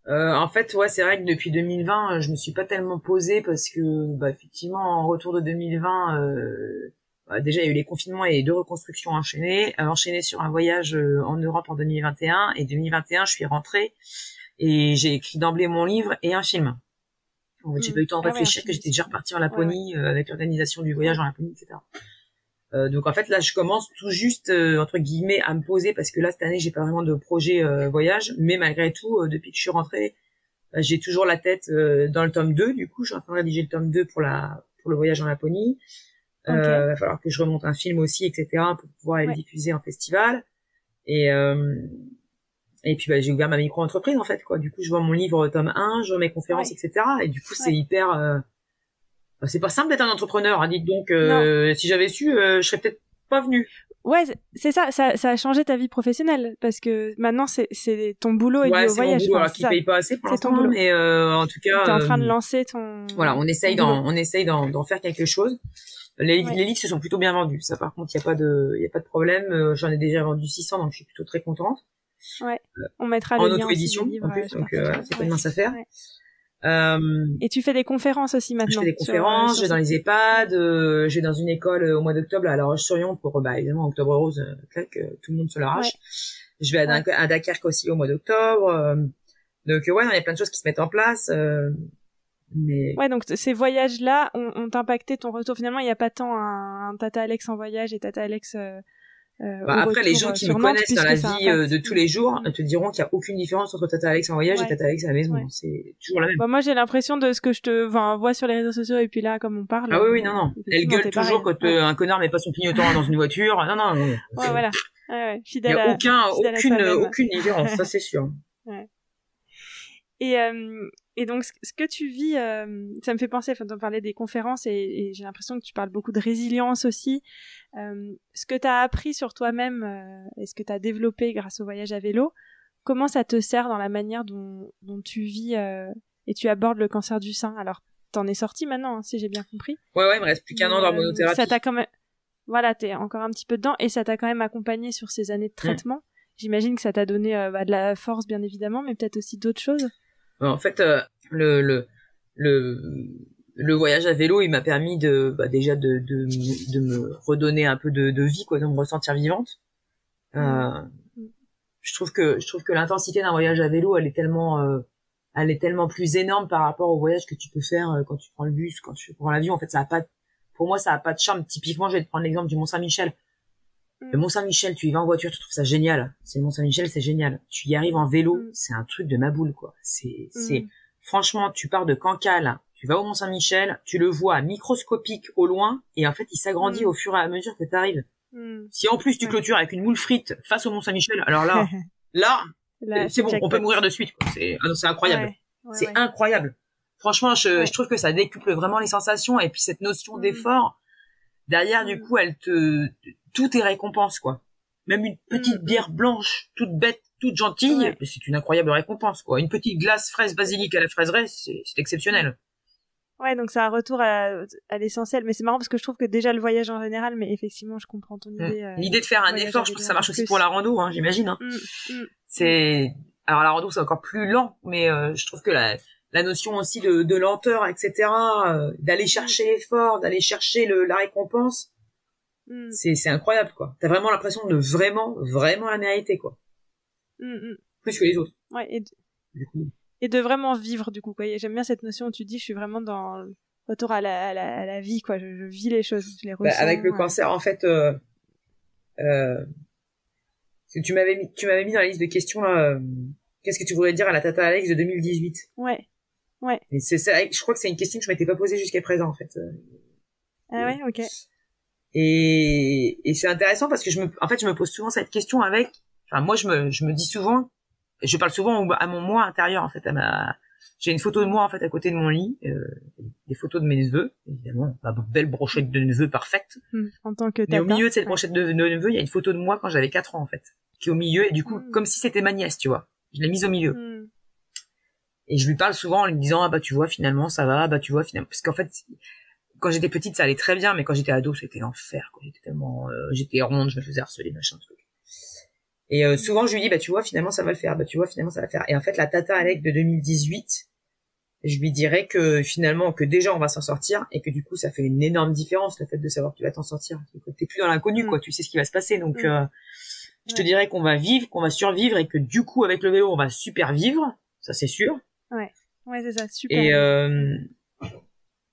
[0.08, 3.42] Euh, en fait, ouais, c'est vrai que depuis 2020, je me suis pas tellement posée
[3.42, 6.97] parce que, bah, effectivement, en retour de 2020, euh, bah,
[7.40, 10.50] déjà il y a eu les confinements et deux reconstructions enchaînées, euh, enchaînées sur un
[10.50, 13.94] voyage euh, en Europe en 2021 et 2021 je suis rentrée
[14.58, 16.78] et j'ai écrit d'emblée mon livre et un film.
[17.64, 17.94] En fait, j'ai mmh.
[17.94, 20.28] pas eu le temps de ah réfléchir que j'étais déjà repartie en Laponie euh, avec
[20.28, 21.78] l'organisation du voyage en Laponie, etc.
[22.74, 26.10] Euh, donc en fait là je commence tout juste entre guillemets à me poser parce
[26.10, 29.56] que là cette année j'ai pas vraiment de projet voyage, mais malgré tout depuis que
[29.56, 30.14] je suis rentrée
[30.74, 33.38] j'ai toujours la tête dans le tome 2 du coup je suis en train de
[33.38, 35.78] rédiger le tome 2 pour la pour le voyage en Laponie.
[36.48, 38.46] Euh, il va falloir que je remonte un film aussi, etc.,
[38.78, 40.44] pour pouvoir le diffuser en festival.
[41.06, 41.76] Et euh,
[42.84, 44.58] et puis bah, j'ai ouvert ma micro-entreprise en fait quoi.
[44.58, 46.92] Du coup, je vois mon livre tome 1, je vois mes conférences, etc.
[47.22, 48.10] Et du coup, c'est hyper.
[48.10, 48.38] Euh...
[49.40, 50.60] Bah, c'est pas simple d'être un entrepreneur.
[50.62, 53.68] Hein, dites donc, euh, si j'avais su, euh, je serais peut-être pas venu.
[54.04, 54.24] Ouais,
[54.54, 58.32] c'est ça, ça, ça a changé ta vie professionnelle parce que maintenant c'est c'est ton
[58.32, 59.26] boulot et ouais, au voyage.
[59.26, 61.84] Boulot, alors qui paye pas assez pour l'instant, mais euh, en tout cas.
[61.84, 63.06] T'es en train de lancer ton.
[63.16, 65.60] Voilà, on essaye d'en on essaye d'en faire quelque chose.
[66.18, 67.60] Les, les, livres se sont plutôt bien vendus.
[67.60, 69.52] Ça, par contre, il n'y a pas de, il y a pas de problème.
[69.52, 71.84] Euh, j'en ai déjà vendu 600, donc je suis plutôt très contente.
[72.40, 72.60] Ouais.
[72.98, 75.72] On mettra en auto-édition en plus, donc euh, c'est pas une mince affaire.
[76.64, 78.80] Euh, et tu fais des conférences aussi maintenant.
[78.80, 81.84] Je fais des conférences, je vais dans les EHPAD, euh, je vais dans une école
[81.84, 85.50] au mois d'octobre à La Roche-sur-Yon pour, bah évidemment, Octobre Rose, claque, tout le monde
[85.50, 85.92] se l'arrache.
[86.60, 88.96] Je vais à, à, Dakar aussi au mois d'octobre.
[89.66, 91.30] donc ouais, il y a plein de choses qui se mettent en place.
[92.54, 92.94] Mais...
[92.96, 95.56] Ouais, donc ces voyages-là ont, ont, impacté ton retour.
[95.56, 98.54] Finalement, il n'y a pas tant un, Tata Alex en voyage et Tata Alex.
[98.54, 98.80] Euh,
[99.40, 102.08] euh bah après, les gens qui me connaissent dans la vie euh, de tous les
[102.08, 104.84] jours te diront qu'il n'y a aucune différence entre Tata Alex en voyage et Tata
[104.84, 105.34] Alex à la maison.
[105.48, 106.36] C'est toujours la même.
[106.38, 108.98] Bah, moi, j'ai l'impression de ce que je te enfin, vois sur les réseaux sociaux
[108.98, 109.90] et puis là, comme on parle.
[109.92, 110.52] Ah oui, oui, non, non.
[110.70, 113.56] Elle gueule toujours quand euh, un connard met pas son clignotant dans une voiture.
[113.66, 113.94] Non, non.
[113.94, 114.70] non ouais, voilà.
[115.10, 118.30] Ouais, fidèle il n'y a aucun, aucune, aucune différence, ça c'est sûr.
[118.66, 118.86] Ouais.
[120.20, 120.90] Et, euh,
[121.20, 124.14] et donc, ce que tu vis, euh, ça me fait penser, enfin, on parlait des
[124.14, 127.24] conférences et, et j'ai l'impression que tu parles beaucoup de résilience aussi.
[127.76, 131.32] Euh, ce que tu as appris sur toi-même euh, et ce que tu as développé
[131.32, 132.32] grâce au voyage à vélo,
[132.84, 136.86] comment ça te sert dans la manière dont, dont tu vis et tu abordes le
[136.86, 137.52] cancer du sein?
[137.58, 139.76] Alors, t'en es sorti maintenant, hein, si j'ai bien compris.
[139.96, 141.34] Ouais, ouais, il me reste plus qu'un an d'hormonothérapie.
[141.34, 141.88] Ça t'a quand même,
[142.46, 145.32] voilà, t'es encore un petit peu dedans et ça t'a quand même accompagné sur ces
[145.32, 146.00] années de traitement.
[146.36, 149.60] J'imagine que ça t'a donné bah, de la force, bien évidemment, mais peut-être aussi d'autres
[149.60, 149.88] choses.
[150.40, 151.86] En fait, euh, le, le,
[152.36, 152.80] le,
[153.56, 156.26] le voyage à vélo, il m'a permis de bah, déjà de, de,
[156.72, 159.60] de, me redonner un peu de, de vie, quoi, de me ressentir vivante.
[160.36, 160.82] Euh,
[161.80, 164.80] je trouve que je trouve que l'intensité d'un voyage à vélo, elle est tellement euh,
[165.34, 168.30] elle est tellement plus énorme par rapport au voyage que tu peux faire quand tu
[168.34, 169.54] prends le bus, quand tu prends l'avion.
[169.54, 170.02] En fait, ça a pas,
[170.54, 171.44] pour moi, ça a pas de charme.
[171.46, 173.12] Typiquement, je vais te prendre l'exemple du Mont Saint-Michel.
[174.00, 176.14] Le Mont Saint-Michel, tu y vas en voiture, tu trouves ça génial.
[176.24, 177.40] C'est le Mont Saint-Michel, c'est génial.
[177.50, 178.50] Tu y arrives en vélo, Mm.
[178.52, 179.74] c'est un truc de ma boule, quoi.
[179.82, 180.68] C'est, c'est, Mm.
[181.00, 185.46] franchement, tu pars de Cancale, tu vas au Mont Saint-Michel, tu le vois microscopique au
[185.46, 186.88] loin, et en fait, il s'agrandit Mm.
[186.88, 188.04] au fur et à mesure que tu arrives.
[188.70, 191.66] Si en plus tu clôtures avec une moule frite face au Mont Saint-Michel, alors là,
[192.14, 192.42] là,
[192.80, 194.12] Là, c'est bon, on peut mourir de suite.
[194.12, 194.30] quoi.
[194.32, 195.24] C'est, ah non, c'est incroyable.
[195.24, 195.92] Ouais, ouais, c'est ouais.
[195.96, 196.54] incroyable.
[196.98, 200.80] Franchement, je, je trouve que ça décuple vraiment les sensations et puis cette notion d'effort.
[201.48, 202.86] Derrière, du coup, elle te,
[203.32, 204.42] tout est récompense, quoi.
[204.86, 205.64] Même une petite Mm.
[205.64, 207.96] bière blanche, toute bête, toute gentille, Ouais.
[208.02, 209.40] c'est une incroyable récompense, quoi.
[209.40, 212.38] Une petite glace fraise basilic à la fraiseraie, c'est exceptionnel.
[213.20, 214.30] Ouais, donc c'est un retour à,
[214.68, 215.24] à l'essentiel.
[215.24, 217.78] Mais c'est marrant parce que je trouve que déjà le voyage en général, mais effectivement,
[217.80, 218.34] je comprends ton Mm.
[218.46, 218.62] idée.
[218.62, 220.78] euh, L'idée de faire un effort, je trouve que ça marche aussi pour la rando,
[220.80, 221.28] hein, j'imagine.
[221.28, 221.38] Hein.
[221.40, 222.04] mm.
[222.26, 222.92] C'est
[223.26, 225.76] alors la rando c'est encore plus lent, mais euh, je trouve que la,
[226.12, 227.92] la notion aussi de, de lenteur, etc.,
[228.46, 231.72] euh, d'aller chercher l'effort, d'aller chercher le, la récompense,
[232.50, 233.76] Mm, c'est c'est incroyable quoi.
[233.78, 236.38] T'as vraiment l'impression de vraiment vraiment la mériter quoi,
[237.18, 237.56] mm, mm.
[237.82, 238.32] plus que les autres.
[238.50, 238.86] Ouais, et, de-
[239.34, 239.68] Du coup.
[240.00, 241.12] et de vraiment vivre du coup.
[241.12, 241.26] Quoi.
[241.26, 243.22] Et J'aime bien cette notion où tu dis, je suis vraiment dans
[243.68, 245.18] retour à la, à la, à la vie, quoi.
[245.18, 246.62] Je, je vis les choses, je les Bah, ressens.
[246.62, 246.96] avec le euh.
[246.96, 247.92] cancer en fait, euh,
[249.00, 249.44] euh,
[250.82, 252.70] tu m'avais mis tu m'avais mis dans la liste de questions là.
[252.70, 252.80] euh,
[253.42, 255.86] Qu'est-ce que tu voudrais dire à la Tata Alex de 2018 Ouais.
[256.70, 258.80] Et c'est ça, je crois que c'est une question que je m'étais pas posée jusqu'à
[258.82, 259.36] présent en fait.
[259.36, 259.50] Euh,
[260.50, 261.00] Ah ouais, ok.
[261.94, 265.10] Et, et c'est intéressant parce que je me, en fait, je me pose souvent cette
[265.10, 265.70] question avec,
[266.10, 267.50] enfin, moi, je me, je me dis souvent,
[268.02, 270.36] je parle souvent à mon moi intérieur, en fait, à ma,
[270.78, 272.64] j'ai une photo de moi, en fait, à côté de mon lit, euh,
[273.26, 276.58] des photos de mes neveux, évidemment, ma belle brochette de neveux parfaite.
[276.72, 276.86] Mm.
[277.04, 277.74] En tant que Mais au tata.
[277.74, 279.70] milieu de cette brochette de, de neveux, il y a une photo de moi quand
[279.70, 280.42] j'avais 4 ans, en fait,
[280.78, 281.70] qui est au milieu, et du coup, Mm.
[281.72, 282.86] comme si c'était ma nièce, tu vois.
[283.14, 283.72] Je l'ai mise au milieu.
[283.72, 283.97] Mm.
[285.28, 287.68] Et je lui parle souvent en lui disant, ah bah, tu vois, finalement, ça va,
[287.68, 288.70] bah, tu vois, finalement, parce qu'en fait,
[289.60, 292.22] quand j'étais petite, ça allait très bien, mais quand j'étais ado, c'était l'enfer, quoi.
[292.24, 294.78] J'étais tellement, euh, j'étais ronde, je me faisais harceler, machin, truc.
[295.90, 297.84] Et euh, souvent, je lui dis, bah, tu vois, finalement, ça va le faire, bah,
[297.84, 298.64] tu vois, finalement, ça va le faire.
[298.68, 300.66] Et en fait, la Tata Alec de 2018,
[301.44, 304.56] je lui dirais que finalement, que déjà, on va s'en sortir, et que du coup,
[304.56, 307.00] ça fait une énorme différence, le fait de savoir que tu vas t'en sortir.
[307.38, 308.08] T'es plus dans l'inconnu, Mm.
[308.08, 309.26] quoi, tu sais ce qui va se passer, donc, Mm.
[309.26, 309.44] euh,
[310.26, 312.90] je te dirais qu'on va vivre, qu'on va survivre, et que du coup, avec le
[312.90, 314.98] vélo, on va super vivre, ça c'est sûr.
[315.30, 315.52] Ouais,
[316.02, 316.58] c'est ça, super.
[316.58, 317.36] Et euh,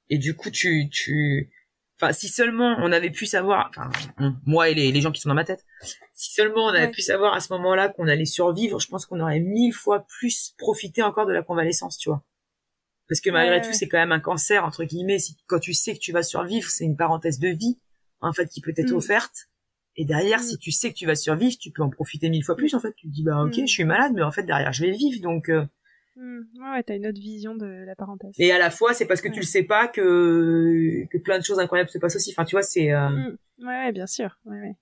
[0.10, 1.52] et du coup tu tu
[2.00, 5.20] enfin si seulement on avait pu savoir enfin on- moi et les, les gens qui
[5.22, 5.66] sont dans ma tête
[6.14, 6.92] si seulement on avait Ouais.
[6.92, 10.54] pu savoir à ce moment-là qu'on allait survivre je pense qu'on aurait mille fois plus
[10.58, 12.24] profité encore de la convalescence tu vois
[13.10, 13.74] parce que malgré Ouais, tout ouais.
[13.74, 16.70] c'est quand même un cancer entre guillemets si quand tu sais que tu vas survivre
[16.70, 17.80] c'est une parenthèse de vie
[18.22, 18.98] en fait qui peut être Mm.
[18.98, 19.50] offerte
[19.96, 20.44] et derrière Mm.
[20.44, 22.80] si tu sais que tu vas survivre tu peux en profiter mille fois plus en
[22.80, 23.62] fait tu te dis bah ok Mm.
[23.68, 25.66] je suis malade mais en fait derrière je vais vivre donc euh,
[26.16, 26.42] Mm.
[26.72, 28.34] Ouais, t'as une autre vision de la parenthèse.
[28.38, 31.44] et à la fois, c'est parce que tu le sais pas que que plein de
[31.44, 32.32] choses incroyables se passent aussi.
[32.32, 33.38] Enfin, tu vois, c'est euh, Mm.
[33.60, 34.38] Ouais, ouais, bien sûr.
[34.46, 34.76] Ouais, ouais.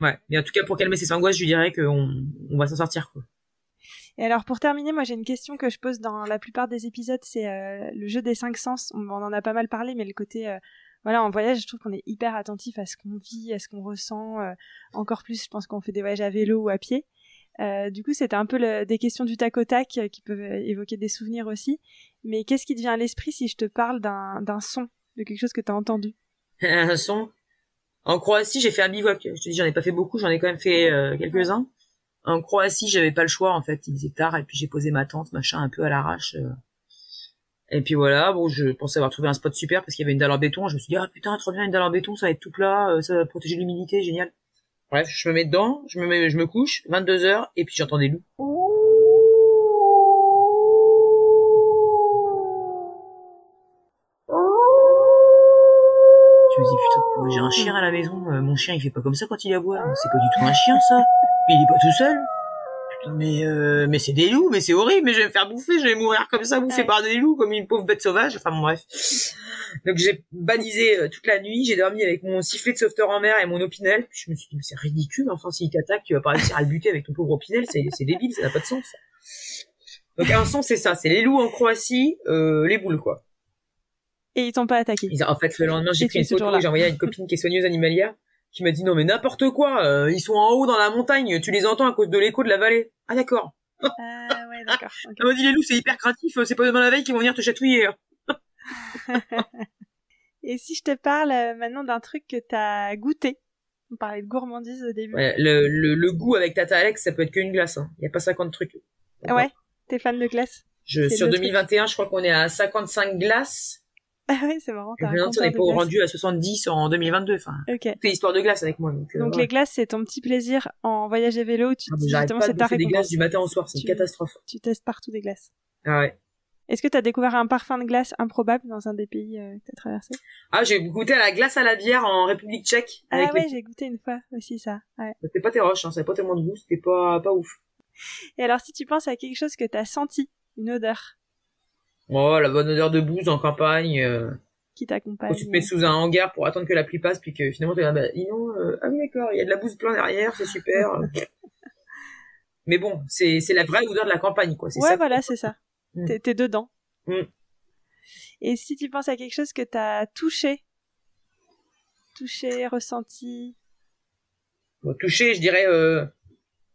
[0.00, 0.18] ouais.
[0.28, 2.76] Mais en tout cas, pour calmer ses angoisses, je lui dirais qu'on on va s'en
[2.76, 3.10] sortir.
[3.12, 3.22] Quoi.
[4.16, 6.86] Et alors pour terminer, moi j'ai une question que je pose dans la plupart des
[6.86, 8.92] épisodes, c'est euh, le jeu des cinq sens.
[8.94, 10.56] On, on en a pas mal parlé, mais le côté, euh,
[11.02, 13.68] voilà, en voyage, je trouve qu'on est hyper attentif à ce qu'on vit, à ce
[13.68, 14.40] qu'on ressent.
[14.40, 14.52] euh,
[14.92, 17.04] encore plus, je pense qu'on fait des voyages à vélo ou à pied.
[17.60, 20.22] Euh, du coup, c'était un peu le- des questions du tac au tac euh, qui
[20.22, 21.80] peuvent euh, évoquer des souvenirs aussi.
[22.24, 25.22] Mais qu'est-ce qui te vient à l'esprit si je te parle d'un d'un son, de
[25.22, 26.14] quelque chose que t'as entendu?
[26.62, 27.30] Un son?
[28.04, 29.22] En Croatie, j'ai fait un bivouac.
[29.24, 31.66] Je te dis, j'en ai pas fait beaucoup, j'en ai quand même fait euh, quelques-uns.
[32.24, 33.86] En Croatie, j'avais pas le choix en fait.
[33.86, 36.36] Il était tard et puis j'ai posé ma tente, machin, un peu à l'arrache.
[37.70, 40.12] Et puis voilà, bon, je pensais avoir trouvé un spot super parce qu'il y avait
[40.12, 40.68] une dalle en béton.
[40.68, 42.40] Je me suis dit, ah putain, trop bien, une dalle en béton, ça va être
[42.40, 44.32] tout plat, ça va protéger l'humidité, génial.
[44.94, 47.98] Bref, je me mets dedans, je me je me couche, 22 heures, et puis j'entends
[47.98, 48.22] des loups.
[56.54, 58.90] Je me dis, putain, j'ai un chien à la maison, euh, mon chien il fait
[58.90, 61.02] pas comme ça quand il aboie, c'est pas du tout un chien ça,
[61.48, 62.16] il est pas tout seul.
[63.16, 65.78] Mais euh, mais c'est des loups, mais c'est horrible, mais je vais me faire bouffer,
[65.78, 66.86] je vais mourir comme ça, bouffé Ouais.
[66.86, 68.80] par des loups, comme une pauvre bête sauvage, enfin bon, bref.
[69.86, 73.20] Donc j'ai balisé euh, toute la nuit, j'ai dormi avec mon sifflet de sauveteur en
[73.20, 76.02] mer et mon opinel, puis je me suis dit, mais c'est ridicule, enfin s'il t'attaque,
[76.04, 78.42] tu vas pas réussir à le buter avec ton pauvre opinel, c'est c'est débile, ça
[78.42, 78.84] n'a pas de sens.
[80.16, 83.24] Donc un son c'est ça, c'est les loups en Croatie, euh, les boules quoi.
[84.36, 85.08] Et ils t'ont pas attaqué.
[85.12, 87.26] Ils- En fait, le lendemain, j'ai Et pris une photo j'ai envoyée à une copine
[87.26, 88.14] qui est soigneuse animalière,
[88.52, 91.40] qui m'a dit non mais n'importe quoi, euh, ils sont en haut dans la montagne,
[91.40, 92.92] tu les entends à cause de l'écho de la vallée.
[93.08, 93.54] Ah d'accord.
[93.80, 94.90] Ah ouais, d'accord.
[95.06, 95.14] ok.
[95.18, 97.12] Elle m'a dit les loups c'est hyper craintif, euh, c'est pas demain la veille qu'ils
[97.14, 97.86] vont venir te chatouiller.
[97.86, 97.96] hein.
[100.42, 103.38] Et si je te parle euh, maintenant d'un truc que t'as goûté
[103.92, 105.14] On parlait de gourmandise au début.
[105.14, 107.78] Ouais, le, le, le goût avec Tata Alex, ça peut être qu'une glace.
[107.78, 107.90] Hein.
[108.00, 108.76] Y a pas 50 trucs.
[109.26, 109.50] Ah ouais
[109.88, 113.83] T'es fan de glace Je, sur le 2021, je crois qu'on est à 55 glaces.
[114.28, 114.94] Ah oui, c'est marrant.
[115.02, 117.34] Un on de pas rendu à 70 en 2022.
[117.36, 117.88] Enfin, Ok.
[118.02, 118.90] c'est histoire de glace avec moi.
[118.90, 121.74] Donc, euh, Donc les glaces, c'est ton petit plaisir en voyage à vélo.
[121.74, 123.68] Tu Ah, justement, pas c'est de ta des glaces du matin au soir.
[123.68, 124.36] C'est une catastrophe.
[124.46, 125.52] Tu testes partout des glaces.
[125.84, 126.18] Ah ouais.
[126.70, 129.52] Est-ce que tu as découvert un parfum de glace improbable dans un des pays euh,
[129.58, 130.14] que tu as traversé?
[130.50, 133.04] Ah, j'ai goûté à la glace à la bière en République tchèque.
[133.10, 134.80] Ah avec ouais, les- j'ai goûté une fois aussi ça.
[134.96, 135.12] Ouais.
[135.20, 137.58] C'était pas tes roches, hein, ça avait pas tellement de goût, c'était pas, pas ouf.
[138.38, 141.18] Et alors si tu penses à quelque chose que tu as senti, une odeur
[142.08, 144.00] Oh, la bonne odeur de bouse en campagne.
[144.00, 144.30] euh,
[144.74, 145.34] qui t'accompagne.
[145.34, 147.74] tu te mets sous un hangar pour attendre que la pluie passe, puis que finalement
[147.76, 150.34] t'es là, bah, euh, ah oui d'accord, il y a de la bouse plein derrière,
[150.34, 150.90] c'est super.
[152.66, 154.70] Mais bon, c'est c'est la vraie odeur de la campagne, quoi.
[154.70, 154.96] C'est Ouais, ça.
[154.96, 155.56] voilà, c'est ça.
[155.94, 156.18] Mm.
[156.22, 156.70] T'es, dedans.
[157.06, 157.22] Mm.
[158.40, 160.64] Et si tu penses à quelque chose que tu as touché,
[162.16, 163.56] touché, ressenti,
[164.82, 166.04] Bon, toucher, je dirais, euh,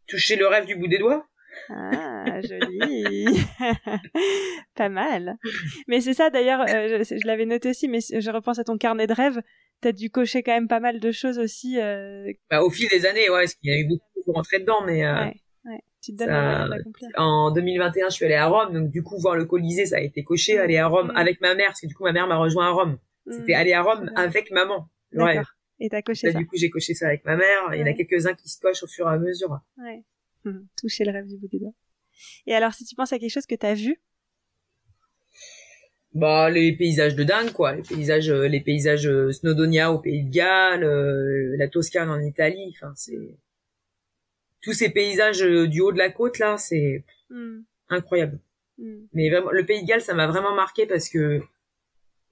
[0.08, 1.28] toucher le rêve du bout des doigts.
[1.70, 3.26] Ah, joli.
[4.76, 5.38] Pas mal.
[5.88, 8.78] Mais c'est ça d'ailleurs, euh, je, je l'avais noté aussi, mais je repense à ton
[8.78, 9.42] carnet de rêves.
[9.82, 11.80] T'as dû cocher quand même pas mal de choses aussi.
[11.80, 14.60] euh, Bah, au fil des années, ouais, parce qu'il y a eu beaucoup pour rentrer
[14.60, 15.34] dedans, mais euh, Ouais.
[15.66, 15.80] ouais.
[16.04, 19.36] Tu te donnes ça- en 2021, je suis allée à Rome, donc du coup, voir
[19.36, 21.18] le Colisée, ça a été coché, aller à Rome Mm.
[21.18, 22.98] avec ma mère, parce que du coup, ma mère m'a rejoint à Rome.
[23.30, 24.88] C'était Hmm, aller à Rome avec maman.
[25.14, 25.36] Rêve.
[25.36, 25.52] D'accord.
[25.80, 26.40] Et t'as coché Là, ça.
[26.40, 27.70] du coup, j'ai coché ça avec ma mère.
[27.74, 29.60] Il y en a quelques-uns qui se cochent au fur et à mesure.
[29.78, 30.04] Ouais.
[30.46, 31.74] Hmm, Toucher le rêve du bout des doigts.
[32.48, 34.02] Et alors, si tu penses à quelque chose que t'as vu,
[36.14, 37.76] Bah, les paysages de dingue, quoi.
[37.76, 42.20] Les paysages, euh, les paysages euh, Snowdonia au Pays de Galles, euh, la Toscane en
[42.20, 42.74] Italie.
[42.76, 43.38] Enfin, c'est
[44.62, 47.60] tous ces paysages du haut de la côte là, c'est hmm,
[47.90, 48.40] incroyable.
[48.78, 51.42] hmm, Mais vraiment, le Pays de Galles, ça m'a vraiment marqué parce que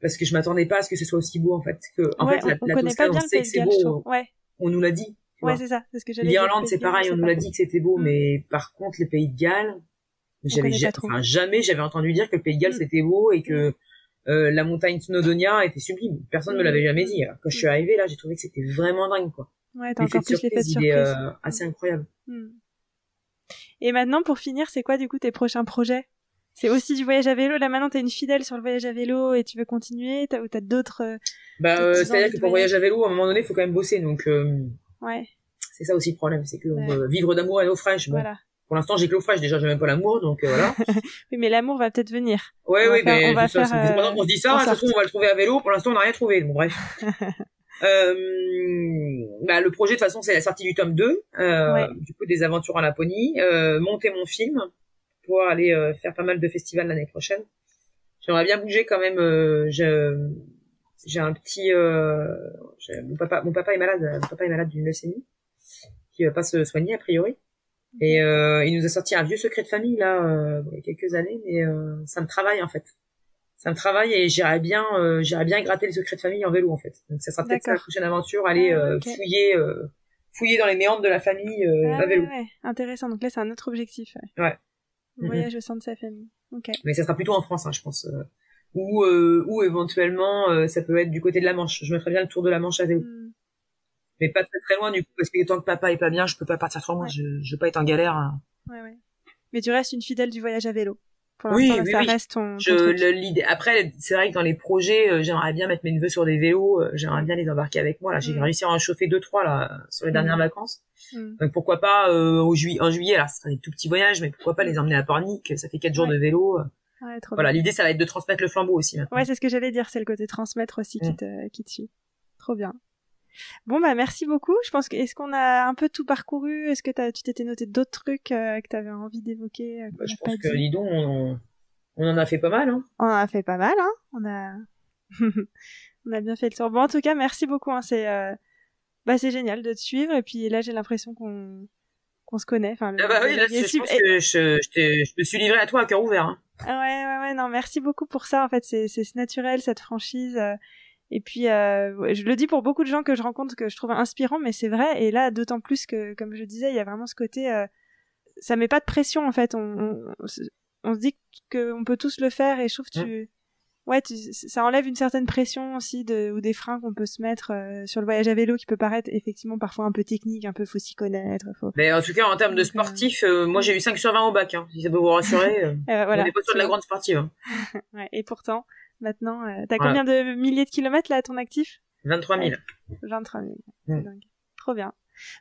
[0.01, 1.79] parce que je m'attendais pas à ce que ce soit aussi beau en fait.
[1.95, 3.37] Que en ouais, fait, la, on, on la connaît Toscane, pas bien on le sait
[3.41, 4.01] pays que de c'est beau.
[4.05, 4.27] Ouais,
[4.59, 5.15] On nous l'a dit.
[5.41, 5.83] Ouais, c'est ça.
[5.91, 6.23] C'est ce que dire.
[6.23, 8.03] L'Irlande, c'est pareil, on nous l'a dit que c'était beau, Mm.
[8.03, 9.75] mais par contre, le Pays de Galles,
[10.43, 10.71] j'avais
[11.03, 12.77] enfin, jamais j'avais entendu dire que le Pays de Galles Mm.
[12.77, 13.73] c'était beau et que
[14.27, 16.19] euh, la montagne Snowdonia était sublime.
[16.31, 16.65] Personne ne me Mm.
[16.65, 17.23] l'avait jamais dit.
[17.23, 19.49] Alors, quand je suis arrivée là, j'ai trouvé que c'était vraiment dingue, quoi.
[19.75, 22.05] Ouais, t'as encore plus l'effet de surprise, il est euh, assez incroyable.
[23.81, 26.07] Et maintenant, pour finir, c'est quoi du coup tes prochains projets?
[26.53, 27.57] C'est aussi du voyage à vélo.
[27.57, 30.23] Là maintenant, t'es une fidèle sur le voyage à vélo et tu veux continuer?
[30.41, 31.17] Ou t'as d'autres euh,
[31.59, 32.73] Bah, euh, c'est-à-dire que pour voyage?
[32.73, 33.99] à vélo, à un moment donné, il faut quand même bosser.
[33.99, 34.65] Donc, euh,
[35.01, 35.27] Ouais,
[35.73, 36.89] c'est ça aussi le problème, c'est que Ouais.
[36.91, 38.09] euh, vivre d'amour et d'eau fraîche.
[38.09, 38.37] Bon, voilà.
[38.67, 39.39] pour l'instant, j'ai que l'eau fraîche.
[39.41, 40.75] Déjà, j'ai même pas l'amour, donc euh, voilà.
[41.31, 42.39] Oui, mais l'amour va peut-être venir.
[42.65, 44.59] Ouais, On oui, mais on va ça, faire, ça ans euh, qu'on se dit ça,
[44.65, 45.59] ça se trouve, on va le trouver à vélo.
[45.61, 46.41] Pour l'instant, on n'a rien trouvé.
[46.41, 46.73] Bon, bref.
[47.83, 48.15] euh,
[49.43, 51.87] bah, le projet, de toute façon, c'est la sortie du tome 2, euh, Ouais.
[52.01, 54.59] du coup, des aventures en Laponie, euh, monter mon film,
[55.25, 57.41] pour aller euh, faire pas mal de festivals l'année prochaine.
[58.25, 59.19] J'aimerais bien bouger quand même.
[59.19, 60.29] Euh, je-
[61.05, 62.27] j'ai un petit, euh,
[63.03, 65.25] mon papa, mon papa est malade, mon papa est malade d'une leucémie,
[66.13, 67.37] qui va pas se soigner a priori.
[68.01, 70.79] Et euh, il nous a sorti un vieux secret de famille là, euh, il y
[70.79, 72.83] a quelques années, mais euh, ça me travaille en fait.
[73.55, 76.51] Ça me travaille et j'irais bien, euh, j'irais bien gratter le secret de famille en
[76.51, 76.93] vélo en fait.
[77.09, 79.87] Donc ça sera peut-être ça la prochaine aventure, aller Ah, euh, fouiller, euh,
[80.33, 82.23] fouiller dans les méandres de la famille euh, Ah, à vélo.
[82.23, 82.45] ouais, ouais.
[82.63, 83.09] Intéressant.
[83.09, 84.15] Donc là, c'est un autre objectif.
[84.37, 84.43] Ouais.
[84.43, 84.57] Ouais.
[85.17, 85.27] Mhm.
[85.27, 86.29] Voyage au sein de sa famille.
[86.51, 86.69] Ok.
[86.83, 88.07] Mais ça sera plutôt en France, hein, je pense.
[88.77, 91.83] Ou euh, ou éventuellement euh, ça peut être du côté de la Manche.
[91.83, 93.31] Je me ferais bien le tour de la Manche à vélo, Hmm.
[94.21, 96.25] mais pas très très loin du coup parce que tant que papa est pas bien,
[96.27, 97.03] je peux pas partir trop loin.
[97.05, 97.09] Ouais.
[97.09, 98.15] Je, je veux pas être en galère.
[98.15, 98.39] hein.
[98.69, 98.97] Ouais, ouais.
[99.53, 100.99] Mais tu restes une fidèle du voyage à vélo.
[101.39, 102.07] Pour Oui, oui, ça oui.
[102.07, 103.43] reste ton, Je ton le- l'idée.
[103.43, 106.39] Après, c'est vrai que dans les projets, euh, j'aimerais bien mettre mes neveux sur des
[106.39, 106.81] vélos.
[106.81, 108.11] euh, j'aimerais bien les embarquer avec moi.
[108.11, 108.41] Là, j'ai Mm.
[108.41, 110.39] réussi à en chauffer deux trois là sur les dernières Mm.
[110.39, 110.81] vacances.
[111.13, 111.35] Hmm.
[111.39, 113.15] Donc pourquoi pas euh, au juillet, en juillet.
[113.17, 115.69] Alors, ce sera des tout petits voyages, mais pourquoi pas les emmener à Pornic Ça
[115.69, 116.57] fait quatre jours de vélo.
[117.01, 118.97] Ouais, trop Voilà, l'idée, ça va être de transmettre le flambeau aussi.
[118.97, 119.17] Maintenant.
[119.17, 119.89] Ouais, c'est ce que j'allais dire.
[119.89, 121.15] C'est le côté transmettre aussi qui Mm.
[121.15, 121.89] te, qui te suit.
[122.39, 122.73] Trop bien.
[123.67, 124.55] Bon, bah, merci beaucoup.
[124.65, 126.69] Je pense que, est-ce qu'on a un peu tout parcouru?
[126.69, 129.83] Est-ce que tu t'étais noté d'autres trucs, euh, que t'avais envie d'évoquer?
[129.83, 131.39] euh, Bah, je pense que donc, on,
[131.97, 132.69] on en a fait pas mal.
[132.69, 132.83] Hein.
[132.97, 133.91] On en a fait pas mal, hein.
[134.13, 134.55] On a,
[136.07, 136.69] on a bien fait le tour.
[136.71, 137.81] Bon, en tout cas, merci beaucoup, hein.
[137.83, 138.33] C'est, euh,
[139.05, 140.13] bah, c'est génial de te suivre.
[140.15, 141.67] Et puis là, j'ai l'impression qu'on,
[142.25, 142.71] qu'on se connaît.
[142.71, 145.13] Enfin, le- Ah bah oui, là, je si- pense et- que je, je, t'ai- je
[145.17, 146.25] me suis livré à toi à cœur ouvert.
[146.25, 146.39] Hein.
[146.65, 148.43] Ouais, ouais, ouais, non, merci beaucoup pour ça.
[148.43, 150.37] En fait, c'est, c'est naturel, cette franchise.
[150.37, 150.55] euh,
[151.11, 153.75] Et puis, euh, je le dis pour beaucoup de gens que je rencontre, que je
[153.75, 155.03] trouve inspirant, mais c'est vrai.
[155.03, 157.65] Et là, d'autant plus que, comme je disais, il y a vraiment ce côté, euh,
[158.37, 159.55] ça met pas de pression, en fait.
[159.55, 160.41] On, on, on se-
[160.83, 161.15] on se dit
[161.51, 163.29] qu'on peut tous le faire, et je trouve que tu,
[163.87, 167.21] ouais, tu, ça enlève une certaine pression aussi de, ou des freins qu'on peut se
[167.21, 170.45] mettre euh, sur le voyage à vélo, qui peut paraître effectivement parfois un peu technique,
[170.45, 171.71] un peu faut s'y connaître, faut.
[171.75, 174.13] Mais en tout cas, en termes de euh, sportif, euh, moi j'ai eu 5 sur
[174.13, 174.53] 20 au bac.
[174.53, 175.63] Hein, si ça peut vous rassurer.
[175.65, 176.21] euh, Euh, voilà.
[176.21, 177.17] on n'est pas sur de la grande sportive.
[177.17, 177.31] Hein.
[177.93, 178.65] Ouais, et pourtant,
[179.01, 181.79] maintenant, t'as combien de milliers de kilomètres là à ton actif?
[182.03, 182.51] 23 000.
[183.03, 183.53] 23 000.
[183.87, 184.03] C'est Mm.
[184.03, 184.21] dingue.
[184.57, 184.93] Trop bien.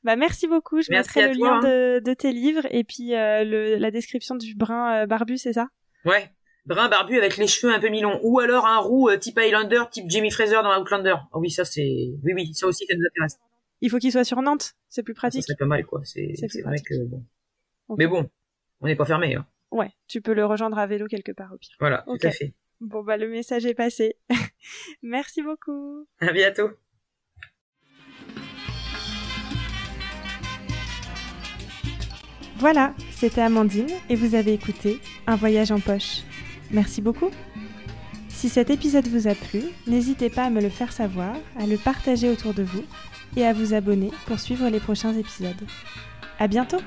[0.04, 0.80] Bah merci beaucoup.
[0.80, 1.60] Je Merci mettrai le toi, lien hein.
[1.60, 5.52] de, de tes livres et puis euh, le, la description du brun euh, barbu, c'est
[5.52, 5.68] ça?
[6.06, 6.30] Ouais.
[6.66, 8.20] Brun barbu avec les cheveux un peu mi-longs.
[8.22, 11.14] Ou alors un roux euh, type Highlander, type Jamie Fraser dans Outlander.
[11.32, 12.10] Oh oui, ça c'est...
[12.24, 13.38] Oui, oui, ça aussi, ça nous intéresse.
[13.80, 15.42] Il faut qu'il soit sur Nantes, c'est plus Ça pratique.
[15.44, 16.00] serait pas mal, quoi.
[16.04, 16.94] C'est C'est c'est vrai que...
[17.04, 17.24] Bon.
[17.98, 18.28] Mais bon,
[18.80, 19.34] on n'est pas fermé.
[19.36, 19.46] Hein.
[19.70, 21.76] Ouais, tu peux le rejoindre à vélo quelque part au pire.
[21.78, 22.54] Voilà, tout à fait.
[22.80, 24.16] Bon bah le message est passé.
[25.02, 26.06] Merci beaucoup.
[26.20, 26.70] À bientôt.
[32.58, 36.22] Voilà, c'était Amandine et vous avez écouté Un voyage en poche.
[36.70, 37.30] Merci beaucoup.
[38.28, 41.78] Si cet épisode vous a plu, n'hésitez pas à me le faire savoir, à le
[41.78, 42.84] partager autour de vous
[43.36, 45.66] et à vous abonner pour suivre les prochains épisodes.
[46.38, 46.78] À bientôt!